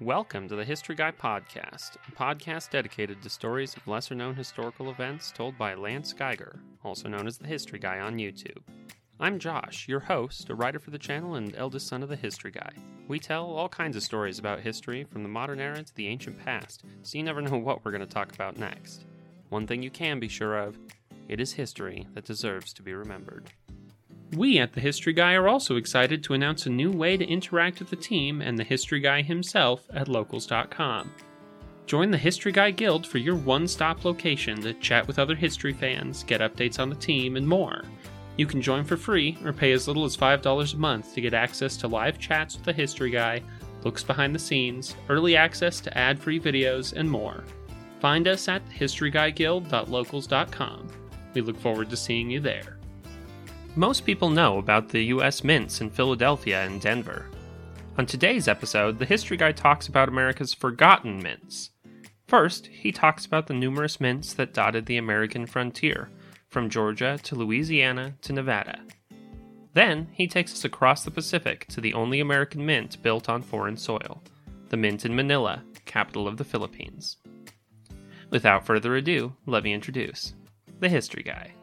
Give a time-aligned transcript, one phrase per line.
[0.00, 4.90] Welcome to the History Guy Podcast, a podcast dedicated to stories of lesser known historical
[4.90, 8.62] events told by Lance Geiger, also known as the History Guy on YouTube.
[9.20, 12.50] I'm Josh, your host, a writer for the channel and eldest son of the History
[12.50, 12.70] Guy.
[13.08, 16.42] We tell all kinds of stories about history from the modern era to the ancient
[16.42, 19.04] past, so you never know what we're going to talk about next.
[19.50, 20.78] One thing you can be sure of
[21.28, 23.50] it is history that deserves to be remembered.
[24.36, 27.80] We at The History Guy are also excited to announce a new way to interact
[27.80, 31.12] with the team and the History Guy himself at locals.com.
[31.86, 35.72] Join the History Guy Guild for your one stop location to chat with other history
[35.72, 37.82] fans, get updates on the team, and more.
[38.36, 41.34] You can join for free or pay as little as $5 a month to get
[41.34, 43.42] access to live chats with the History Guy,
[43.82, 47.42] looks behind the scenes, early access to ad free videos, and more.
[47.98, 50.86] Find us at historyguyguild.locals.com.
[51.34, 52.79] We look forward to seeing you there.
[53.80, 55.42] Most people know about the U.S.
[55.42, 57.24] mints in Philadelphia and Denver.
[57.96, 61.70] On today's episode, the History Guy talks about America's forgotten mints.
[62.28, 66.10] First, he talks about the numerous mints that dotted the American frontier,
[66.50, 68.80] from Georgia to Louisiana to Nevada.
[69.72, 73.78] Then, he takes us across the Pacific to the only American mint built on foreign
[73.78, 74.22] soil,
[74.68, 77.16] the mint in Manila, capital of the Philippines.
[78.28, 80.34] Without further ado, let me introduce
[80.80, 81.54] the History Guy.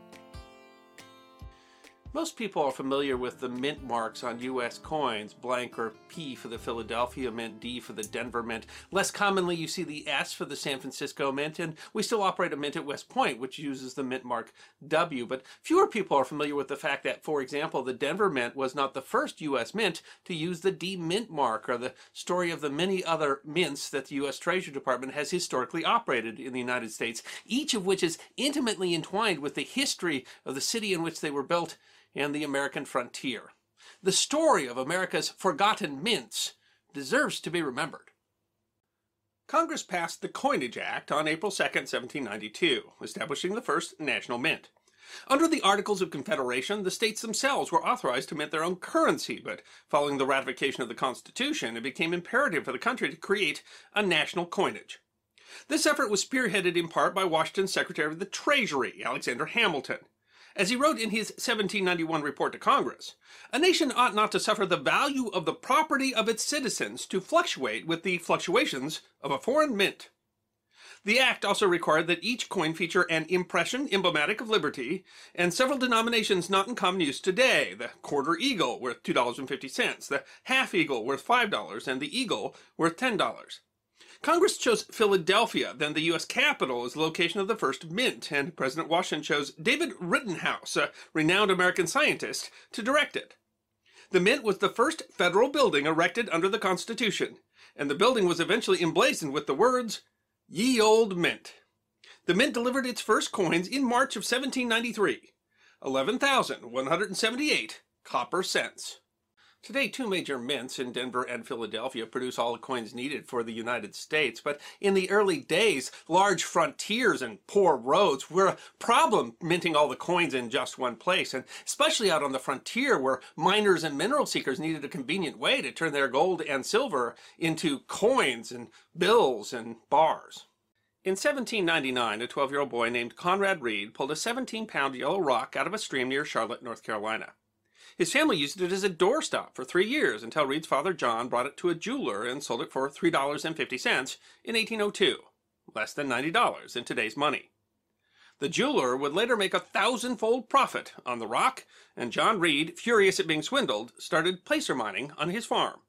[2.18, 4.80] Most people are familiar with the mint marks on U.S.
[4.80, 8.66] coins, blank or P for the Philadelphia Mint, D for the Denver Mint.
[8.92, 12.54] Less commonly, you see the S for the San Francisco Mint, and we still operate
[12.54, 14.52] a mint at West Point, which uses the mint mark
[14.88, 15.28] W.
[15.28, 18.73] But fewer people are familiar with the fact that, for example, the Denver Mint was
[18.73, 19.76] not the first U.S.
[19.76, 23.92] mint to use the D mint mark, or the story of the many other mints
[23.92, 24.40] that the U.S.
[24.40, 29.38] Treasury Department has historically operated in the United States, each of which is intimately entwined
[29.38, 31.78] with the history of the city in which they were built
[32.16, 33.53] and the American frontier.
[34.02, 36.53] The story of America's forgotten mints
[36.94, 38.11] deserves to be remembered.
[39.47, 44.69] Congress passed the Coinage Act on April 2, 1792, establishing the first national mint.
[45.30, 49.39] Under the Articles of Confederation, the states themselves were authorized to mint their own currency,
[49.39, 53.64] but following the ratification of the Constitution, it became imperative for the country to create
[53.95, 54.99] a national coinage.
[55.70, 59.99] This effort was spearheaded in part by Washington's Secretary of the Treasury, Alexander Hamilton.
[60.58, 63.14] As he wrote in his 1791 report to Congress,
[63.54, 67.22] a nation ought not to suffer the value of the property of its citizens to
[67.22, 70.10] fluctuate with the fluctuations of a foreign mint.
[71.06, 75.78] The act also required that each coin feature an impression emblematic of liberty, and several
[75.78, 81.26] denominations not in common use today the quarter eagle worth $2.50, the half eagle worth
[81.26, 83.60] $5, and the eagle worth $10.
[84.22, 86.26] Congress chose Philadelphia, then the U.S.
[86.26, 90.92] Capitol, as the location of the first mint, and President Washington chose David Rittenhouse, a
[91.14, 93.36] renowned American scientist, to direct it.
[94.11, 97.38] The mint was the first federal building erected under the Constitution,
[97.76, 100.02] and the building was eventually emblazoned with the words,
[100.48, 101.56] Ye Old Mint.
[102.26, 105.33] The mint delivered its first coins in March of 1793,
[105.83, 109.00] 11,178 copper cents.
[109.67, 113.52] Today, two major mints in Denver and Philadelphia produce all the coins needed for the
[113.52, 114.39] United States.
[114.39, 119.89] But in the early days, large frontiers and poor roads were a problem minting all
[119.89, 121.33] the coins in just one place.
[121.33, 125.61] And especially out on the frontier where miners and mineral seekers needed a convenient way
[125.61, 130.45] to turn their gold and silver into coins and bills and bars.
[131.04, 135.19] In 1799, a 12 year old boy named Conrad Reed pulled a 17 pound yellow
[135.19, 137.33] rock out of a stream near Charlotte, North Carolina.
[137.97, 141.47] His family used it as a doorstop for three years until Reed's father John brought
[141.47, 145.18] it to a jeweler and sold it for $3.50 in 1802,
[145.74, 147.50] less than $90 in today's money.
[148.39, 151.65] The jeweler would later make a thousandfold profit on the rock,
[151.95, 155.79] and John Reed, furious at being swindled, started placer mining on his farm.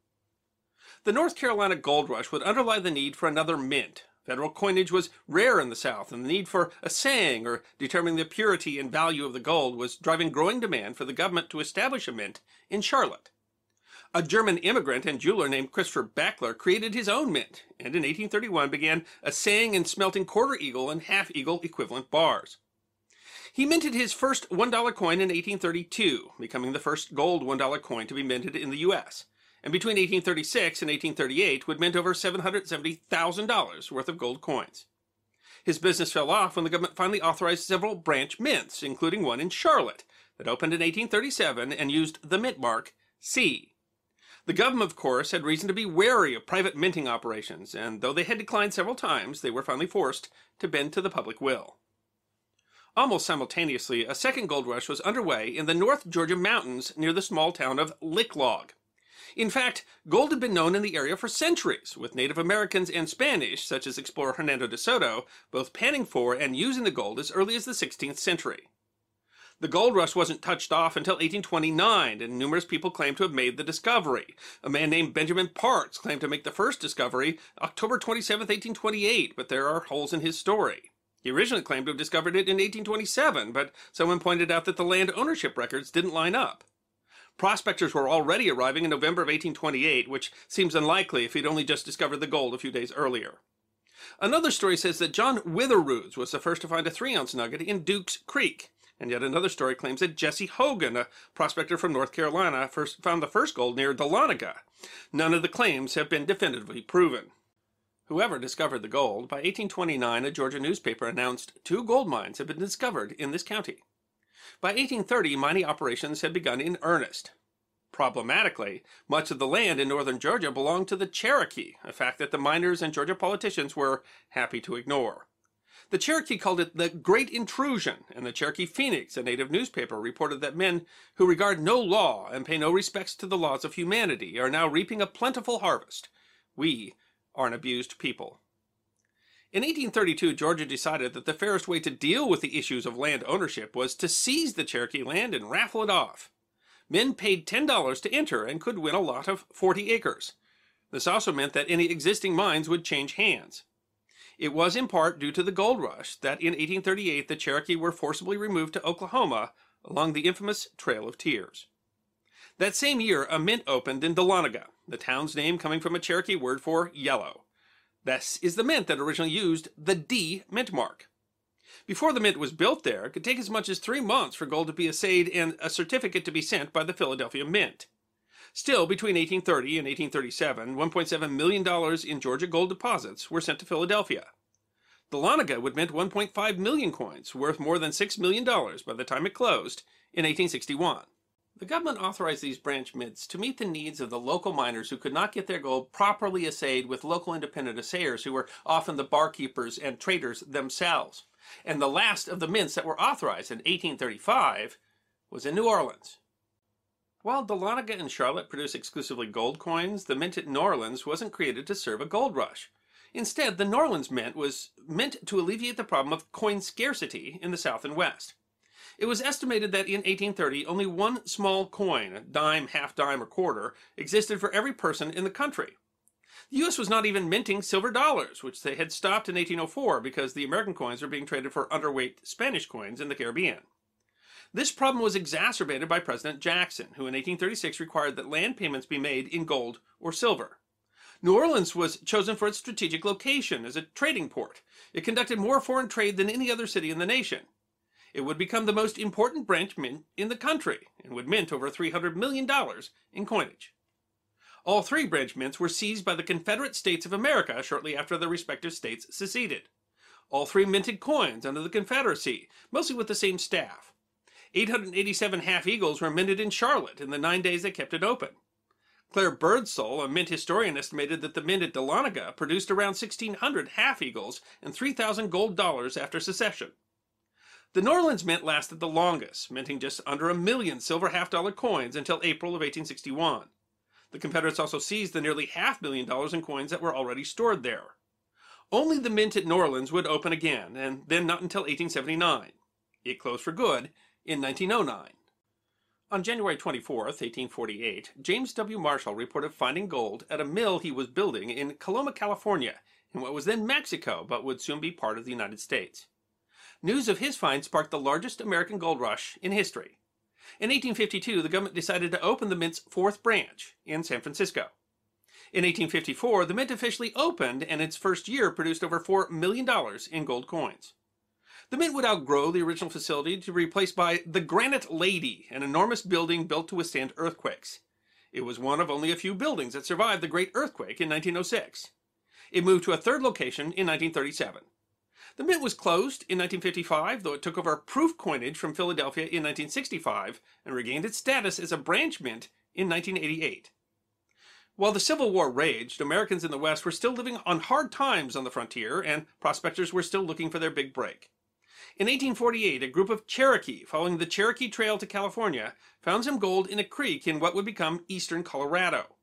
[1.04, 5.08] The North Carolina gold rush would underlie the need for another mint, Federal coinage was
[5.26, 9.24] rare in the South, and the need for assaying or determining the purity and value
[9.24, 12.82] of the gold was driving growing demand for the government to establish a mint in
[12.82, 13.30] Charlotte.
[14.12, 18.68] A German immigrant and jeweler named Christopher Bechtler created his own mint, and in 1831
[18.68, 22.58] began assaying and smelting quarter eagle and half eagle equivalent bars.
[23.54, 28.14] He minted his first $1 coin in 1832, becoming the first gold $1 coin to
[28.14, 29.24] be minted in the U.S
[29.68, 34.86] and between 1836 and 1838 would mint over $770,000 worth of gold coins.
[35.62, 39.50] His business fell off when the government finally authorized several branch mints, including one in
[39.50, 40.04] Charlotte,
[40.38, 43.74] that opened in 1837 and used the mint mark C.
[44.46, 48.14] The government, of course, had reason to be wary of private minting operations, and though
[48.14, 50.30] they had declined several times, they were finally forced
[50.60, 51.76] to bend to the public will.
[52.96, 57.20] Almost simultaneously, a second gold rush was underway in the North Georgia mountains near the
[57.20, 58.72] small town of Licklog.
[59.38, 63.08] In fact, gold had been known in the area for centuries, with Native Americans and
[63.08, 67.30] Spanish, such as explorer Hernando de Soto, both panning for and using the gold as
[67.30, 68.66] early as the 16th century.
[69.60, 73.56] The gold rush wasn't touched off until 1829, and numerous people claim to have made
[73.56, 74.34] the discovery.
[74.64, 79.48] A man named Benjamin Parks claimed to make the first discovery October 27, 1828, but
[79.48, 80.90] there are holes in his story.
[81.22, 84.84] He originally claimed to have discovered it in 1827, but someone pointed out that the
[84.84, 86.64] land ownership records didn't line up.
[87.38, 91.86] Prospectors were already arriving in November of 1828, which seems unlikely if he'd only just
[91.86, 93.38] discovered the gold a few days earlier.
[94.20, 97.62] Another story says that John Witheroods was the first to find a three ounce nugget
[97.62, 98.70] in Duke's Creek.
[99.00, 103.22] And yet another story claims that Jesse Hogan, a prospector from North Carolina, first found
[103.22, 104.56] the first gold near Dahlonega.
[105.12, 107.30] None of the claims have been definitively proven.
[108.06, 112.58] Whoever discovered the gold, by 1829 a Georgia newspaper announced two gold mines had been
[112.58, 113.76] discovered in this county.
[114.60, 117.32] By 1830 mining operations had begun in earnest.
[117.92, 122.30] Problematically, much of the land in northern Georgia belonged to the Cherokee, a fact that
[122.30, 125.26] the miners and Georgia politicians were happy to ignore.
[125.90, 130.40] The Cherokee called it the Great Intrusion, and the Cherokee Phoenix, a native newspaper, reported
[130.42, 130.84] that men
[131.14, 134.66] who regard no law and pay no respects to the laws of humanity are now
[134.66, 136.08] reaping a plentiful harvest.
[136.56, 136.94] We
[137.34, 138.40] are an abused people.
[139.50, 143.24] In 1832, Georgia decided that the fairest way to deal with the issues of land
[143.26, 146.30] ownership was to seize the Cherokee land and raffle it off.
[146.90, 150.34] Men paid $10 to enter and could win a lot of 40 acres.
[150.90, 153.64] This also meant that any existing mines would change hands.
[154.38, 157.90] It was in part due to the gold rush that in 1838 the Cherokee were
[157.90, 159.52] forcibly removed to Oklahoma
[159.82, 161.68] along the infamous Trail of Tears.
[162.58, 166.36] That same year, a mint opened in Dahlonega, the town's name coming from a Cherokee
[166.36, 167.44] word for yellow.
[168.08, 171.10] This is the mint that originally used the D mint mark.
[171.86, 174.46] Before the mint was built there, it could take as much as three months for
[174.46, 177.84] gold to be assayed and a certificate to be sent by the Philadelphia Mint.
[178.54, 184.28] Still, between 1830 and 1837, $1.7 million in Georgia gold deposits were sent to Philadelphia.
[185.10, 189.26] The Dahlonega would mint 1.5 million coins, worth more than $6 million by the time
[189.26, 189.82] it closed
[190.14, 191.04] in 1861.
[191.58, 194.96] The government authorized these branch mints to meet the needs of the local miners who
[194.96, 199.02] could not get their gold properly assayed with local independent assayers who were often the
[199.02, 201.24] barkeepers and traders themselves.
[201.64, 204.78] And the last of the mints that were authorized in 1835
[205.30, 206.18] was in New Orleans.
[207.22, 211.66] While Dahlonega and Charlotte produce exclusively gold coins, the mint at New Orleans wasn't created
[211.66, 212.70] to serve a gold rush.
[213.12, 217.50] Instead, the New Orleans mint was meant to alleviate the problem of coin scarcity in
[217.50, 218.34] the South and West.
[218.98, 223.26] It was estimated that in 1830 only one small coin, a dime, half dime, or
[223.26, 225.76] quarter, existed for every person in the country.
[226.50, 226.78] The U.S.
[226.78, 230.74] was not even minting silver dollars, which they had stopped in 1804 because the American
[230.74, 233.60] coins were being traded for underweight Spanish coins in the Caribbean.
[234.52, 238.98] This problem was exacerbated by President Jackson, who in 1836 required that land payments be
[238.98, 240.58] made in gold or silver.
[241.20, 244.62] New Orleans was chosen for its strategic location as a trading port.
[244.92, 247.40] It conducted more foreign trade than any other city in the nation.
[248.18, 251.70] It would become the most important branch mint in the country and would mint over
[251.70, 252.50] $300 million
[253.12, 253.74] in coinage.
[254.64, 258.28] All three branch mints were seized by the Confederate States of America shortly after their
[258.28, 259.68] respective states seceded.
[260.30, 263.92] All three minted coins under the Confederacy, mostly with the same staff.
[264.52, 268.30] 887 half eagles were minted in Charlotte in the nine days they kept it open.
[269.12, 274.02] Clair Birdsall, a mint historian, estimated that the mint at Dahlonega produced around 1,600 half
[274.02, 276.72] eagles and 3,000 gold dollars after secession.
[277.78, 281.52] The New Orleans Mint lasted the longest, minting just under a million silver half dollar
[281.52, 283.50] coins until April of 1861.
[284.10, 287.62] The Confederates also seized the nearly half million dollars in coins that were already stored
[287.62, 287.94] there.
[288.72, 292.50] Only the mint at New Orleans would open again, and then not until 1879.
[293.04, 293.90] It closed for good
[294.26, 295.12] in 1909.
[296.10, 298.80] On January 24, 1848, James W.
[298.80, 302.80] Marshall reported finding gold at a mill he was building in Coloma, California,
[303.14, 306.08] in what was then Mexico but would soon be part of the United States.
[306.82, 309.98] News of his find sparked the largest American gold rush in history.
[310.60, 314.68] In 1852, the government decided to open the mint's fourth branch in San Francisco.
[315.52, 319.68] In 1854, the mint officially opened and its first year produced over $4 million
[320.12, 320.94] in gold coins.
[321.70, 325.62] The Mint would outgrow the original facility to be replaced by the Granite Lady, an
[325.62, 327.80] enormous building built to withstand earthquakes.
[328.32, 331.88] It was one of only a few buildings that survived the Great Earthquake in 1906.
[332.52, 334.62] It moved to a third location in 1937.
[335.38, 339.44] The Mint was closed in 1955, though it took over proof coinage from Philadelphia in
[339.44, 343.70] 1965 and regained its status as a branch mint in 1988.
[344.74, 348.34] While the Civil War raged, Americans in the West were still living on hard times
[348.34, 351.30] on the frontier, and prospectors were still looking for their big break.
[351.96, 356.66] In 1848, a group of Cherokee, following the Cherokee Trail to California, found some gold
[356.66, 359.17] in a creek in what would become eastern Colorado.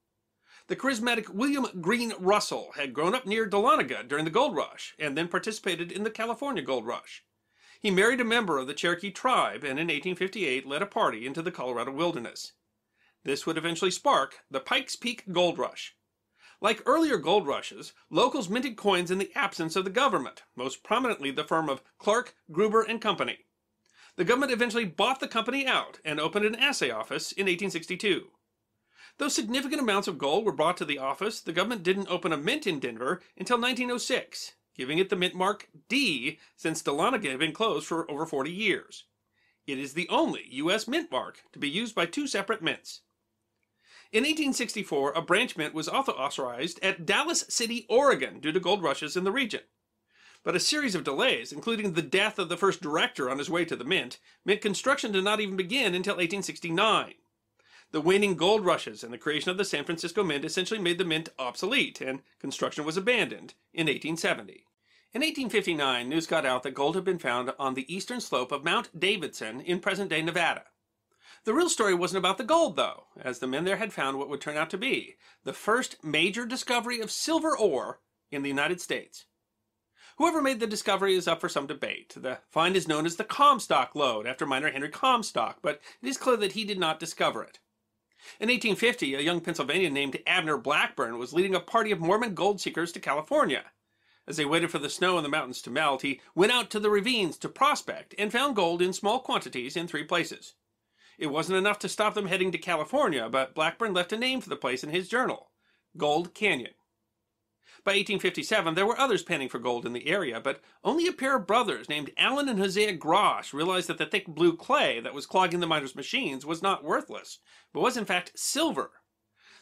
[0.67, 5.15] The charismatic William Green Russell had grown up near Dahlonega during the gold rush and
[5.15, 7.23] then participated in the California gold rush.
[7.79, 11.43] He married a member of the Cherokee tribe and in 1858 led a party into
[11.43, 12.53] the Colorado wilderness.
[13.23, 15.95] This would eventually spark the Pikes Peak Gold Rush.
[16.59, 21.29] Like earlier gold rushes, locals minted coins in the absence of the government, most prominently
[21.29, 23.45] the firm of Clark, Gruber and Company.
[24.15, 28.31] The government eventually bought the company out and opened an assay office in 1862.
[29.17, 32.37] Though significant amounts of gold were brought to the office, the government didn't open a
[32.37, 37.53] mint in Denver until 1906, giving it the mint mark D since Dahlonega had been
[37.53, 39.05] closed for over 40 years.
[39.65, 40.87] It is the only U.S.
[40.87, 43.01] mint mark to be used by two separate mints.
[44.11, 49.17] In 1864, a branch mint was authorized at Dalles City, Oregon, due to gold rushes
[49.17, 49.61] in the region.
[50.43, 53.65] But a series of delays, including the death of the first director on his way
[53.65, 57.15] to the mint, meant construction did not even begin until 1869.
[57.91, 61.05] The waning gold rushes and the creation of the San Francisco Mint essentially made the
[61.05, 64.65] mint obsolete, and construction was abandoned in 1870.
[65.13, 68.65] In 1859, news got out that gold had been found on the eastern slope of
[68.65, 70.65] Mount Davidson in present day Nevada.
[71.45, 74.29] The real story wasn't about the gold, though, as the men there had found what
[74.29, 78.01] would turn out to be the first major discovery of silver ore
[78.31, 79.25] in the United States.
[80.17, 82.13] Whoever made the discovery is up for some debate.
[82.15, 86.17] The find is known as the Comstock lode, after miner Henry Comstock, but it is
[86.17, 87.59] clear that he did not discover it.
[88.39, 92.59] In 1850, a young Pennsylvanian named Abner Blackburn was leading a party of Mormon gold
[92.59, 93.65] seekers to California.
[94.27, 96.79] As they waited for the snow in the mountains to melt, he went out to
[96.79, 100.55] the ravines to prospect and found gold in small quantities in three places.
[101.17, 104.49] It wasn't enough to stop them heading to California, but Blackburn left a name for
[104.49, 105.51] the place in his journal
[105.95, 106.73] Gold Canyon.
[107.85, 111.35] By 1857, there were others panning for gold in the area, but only a pair
[111.35, 115.27] of brothers named Allen and Hosea Grosh realized that the thick blue clay that was
[115.27, 117.37] clogging the miners' machines was not worthless,
[117.71, 118.93] but was in fact silver.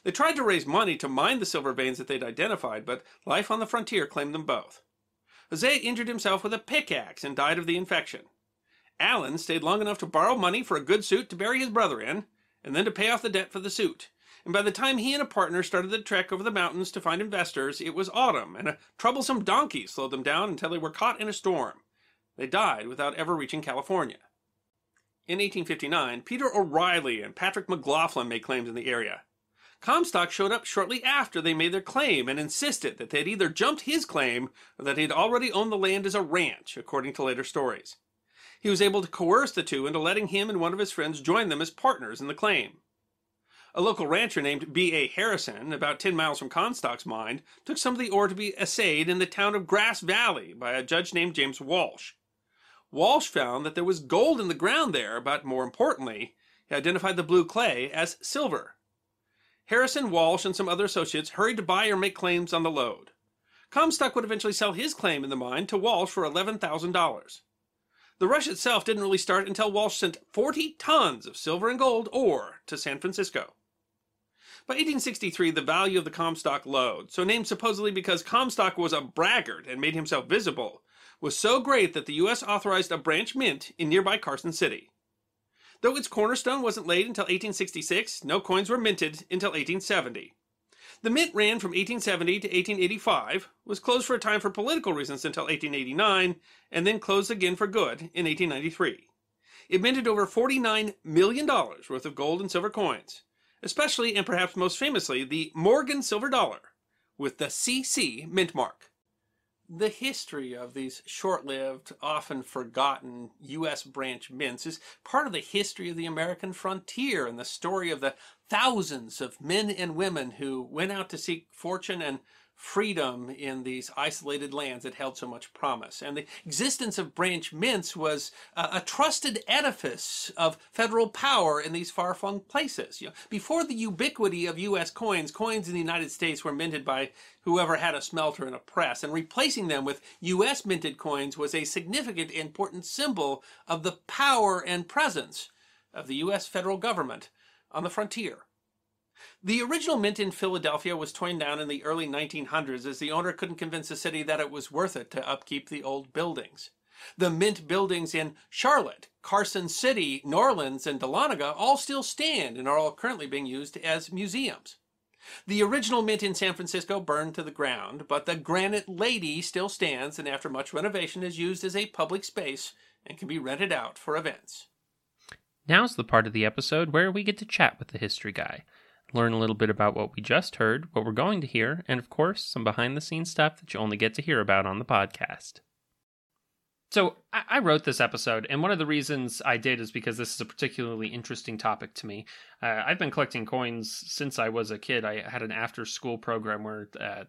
[0.06, 3.52] They tried to raise money to mine the silver veins that they'd identified, but life
[3.52, 4.82] on the frontier claimed them both.
[5.50, 8.22] Hosea injured himself with a pickaxe and died of the infection.
[9.02, 12.00] Allen stayed long enough to borrow money for a good suit to bury his brother
[12.00, 12.24] in,
[12.64, 14.12] and then to pay off the debt for the suit
[14.46, 17.02] and by the time he and a partner started the trek over the mountains to
[17.02, 20.90] find investors, it was autumn, and a troublesome donkey slowed them down until they were
[20.90, 21.80] caught in a storm.
[22.36, 24.18] They died without ever reaching California.
[25.26, 29.22] In 1859, Peter O'Reilly and Patrick McLaughlin made claims in the area.
[29.80, 33.50] Comstock showed up shortly after they made their claim and insisted that they had either
[33.50, 37.14] jumped his claim or that he had already owned the land as a ranch, according
[37.14, 37.98] to later stories.
[38.60, 41.22] He was able to coerce the two into letting him and one of his friends
[41.22, 42.78] join them as partners in the claim.
[43.76, 45.08] A local rancher named B.A.
[45.08, 49.10] Harrison, about 10 miles from Comstock's mine, took some of the ore to be assayed
[49.10, 52.12] in the town of Grass Valley by a judge named James Walsh.
[52.92, 56.36] Walsh found that there was gold in the ground there, but more importantly,
[56.70, 58.76] he identified the blue clay as silver.
[59.66, 63.10] Harrison, Walsh, and some other associates hurried to buy or make claims on the lode.
[63.72, 67.42] Comstock would eventually sell his claim in the mine to Walsh for $11,000.
[68.20, 72.08] The rush itself didn't really start until Walsh sent 40 tons of silver and gold
[72.14, 73.56] ore to San Francisco.
[74.66, 79.02] By 1863, the value of the Comstock lode, so named supposedly because Comstock was a
[79.02, 80.84] braggart and made himself visible,
[81.20, 82.44] was so great that the U.S.
[82.44, 84.90] authorized a branch mint in nearby Carson City.
[85.82, 90.34] Though its cornerstone wasn't laid until 1866, no coins were minted until 1870.
[91.02, 95.26] The mint ran from 1870 to 1885, was closed for a time for political reasons
[95.26, 96.38] until 1889,
[96.72, 99.10] and then closed again for good in 1893.
[99.68, 103.24] It minted over $49 million worth of gold and silver coins
[103.64, 106.60] especially and perhaps most famously the Morgan silver dollar
[107.18, 108.92] with the CC mint mark.
[109.70, 113.84] The history of these short lived, often forgotten U.S.
[113.84, 118.02] branch mints is part of the history of the American frontier and the story of
[118.02, 118.16] the
[118.50, 122.20] thousands of men and women who went out to seek fortune and
[122.64, 126.02] freedom in these isolated lands that held so much promise.
[126.02, 131.74] And the existence of branch mints was a, a trusted edifice of federal power in
[131.74, 133.02] these far-flung places.
[133.02, 134.92] You know, before the ubiquity of U.S.
[134.92, 138.60] coins, coins in the United States were minted by whoever had a smelter and a
[138.60, 140.66] press, and replacing them with U.S.
[140.66, 145.52] minted coins was a significant, important symbol of the power and presence
[145.94, 146.48] of the U.S.
[146.48, 147.30] federal government
[147.74, 148.46] on the frontier.
[149.44, 153.34] The original mint in Philadelphia was torn down in the early 1900s as the owner
[153.34, 156.72] couldn't convince the city that it was worth it to upkeep the old buildings.
[157.18, 162.68] The mint buildings in Charlotte, Carson City, New Orleans, and Dahlonega all still stand and
[162.68, 164.78] are all currently being used as museums.
[165.48, 169.70] The original mint in San Francisco burned to the ground, but the Granite Lady still
[169.70, 172.74] stands and after much renovation is used as a public space
[173.06, 174.68] and can be rented out for events.
[175.68, 178.66] Now's the part of the episode where we get to chat with the history guy.
[179.14, 182.00] Learn a little bit about what we just heard, what we're going to hear, and
[182.00, 184.80] of course, some behind the scenes stuff that you only get to hear about on
[184.80, 185.60] the podcast.
[186.92, 190.36] So, I wrote this episode, and one of the reasons I did is because this
[190.36, 192.28] is a particularly interesting topic to me.
[192.62, 195.04] Uh, I've been collecting coins since I was a kid.
[195.04, 197.24] I had an after school program where uh,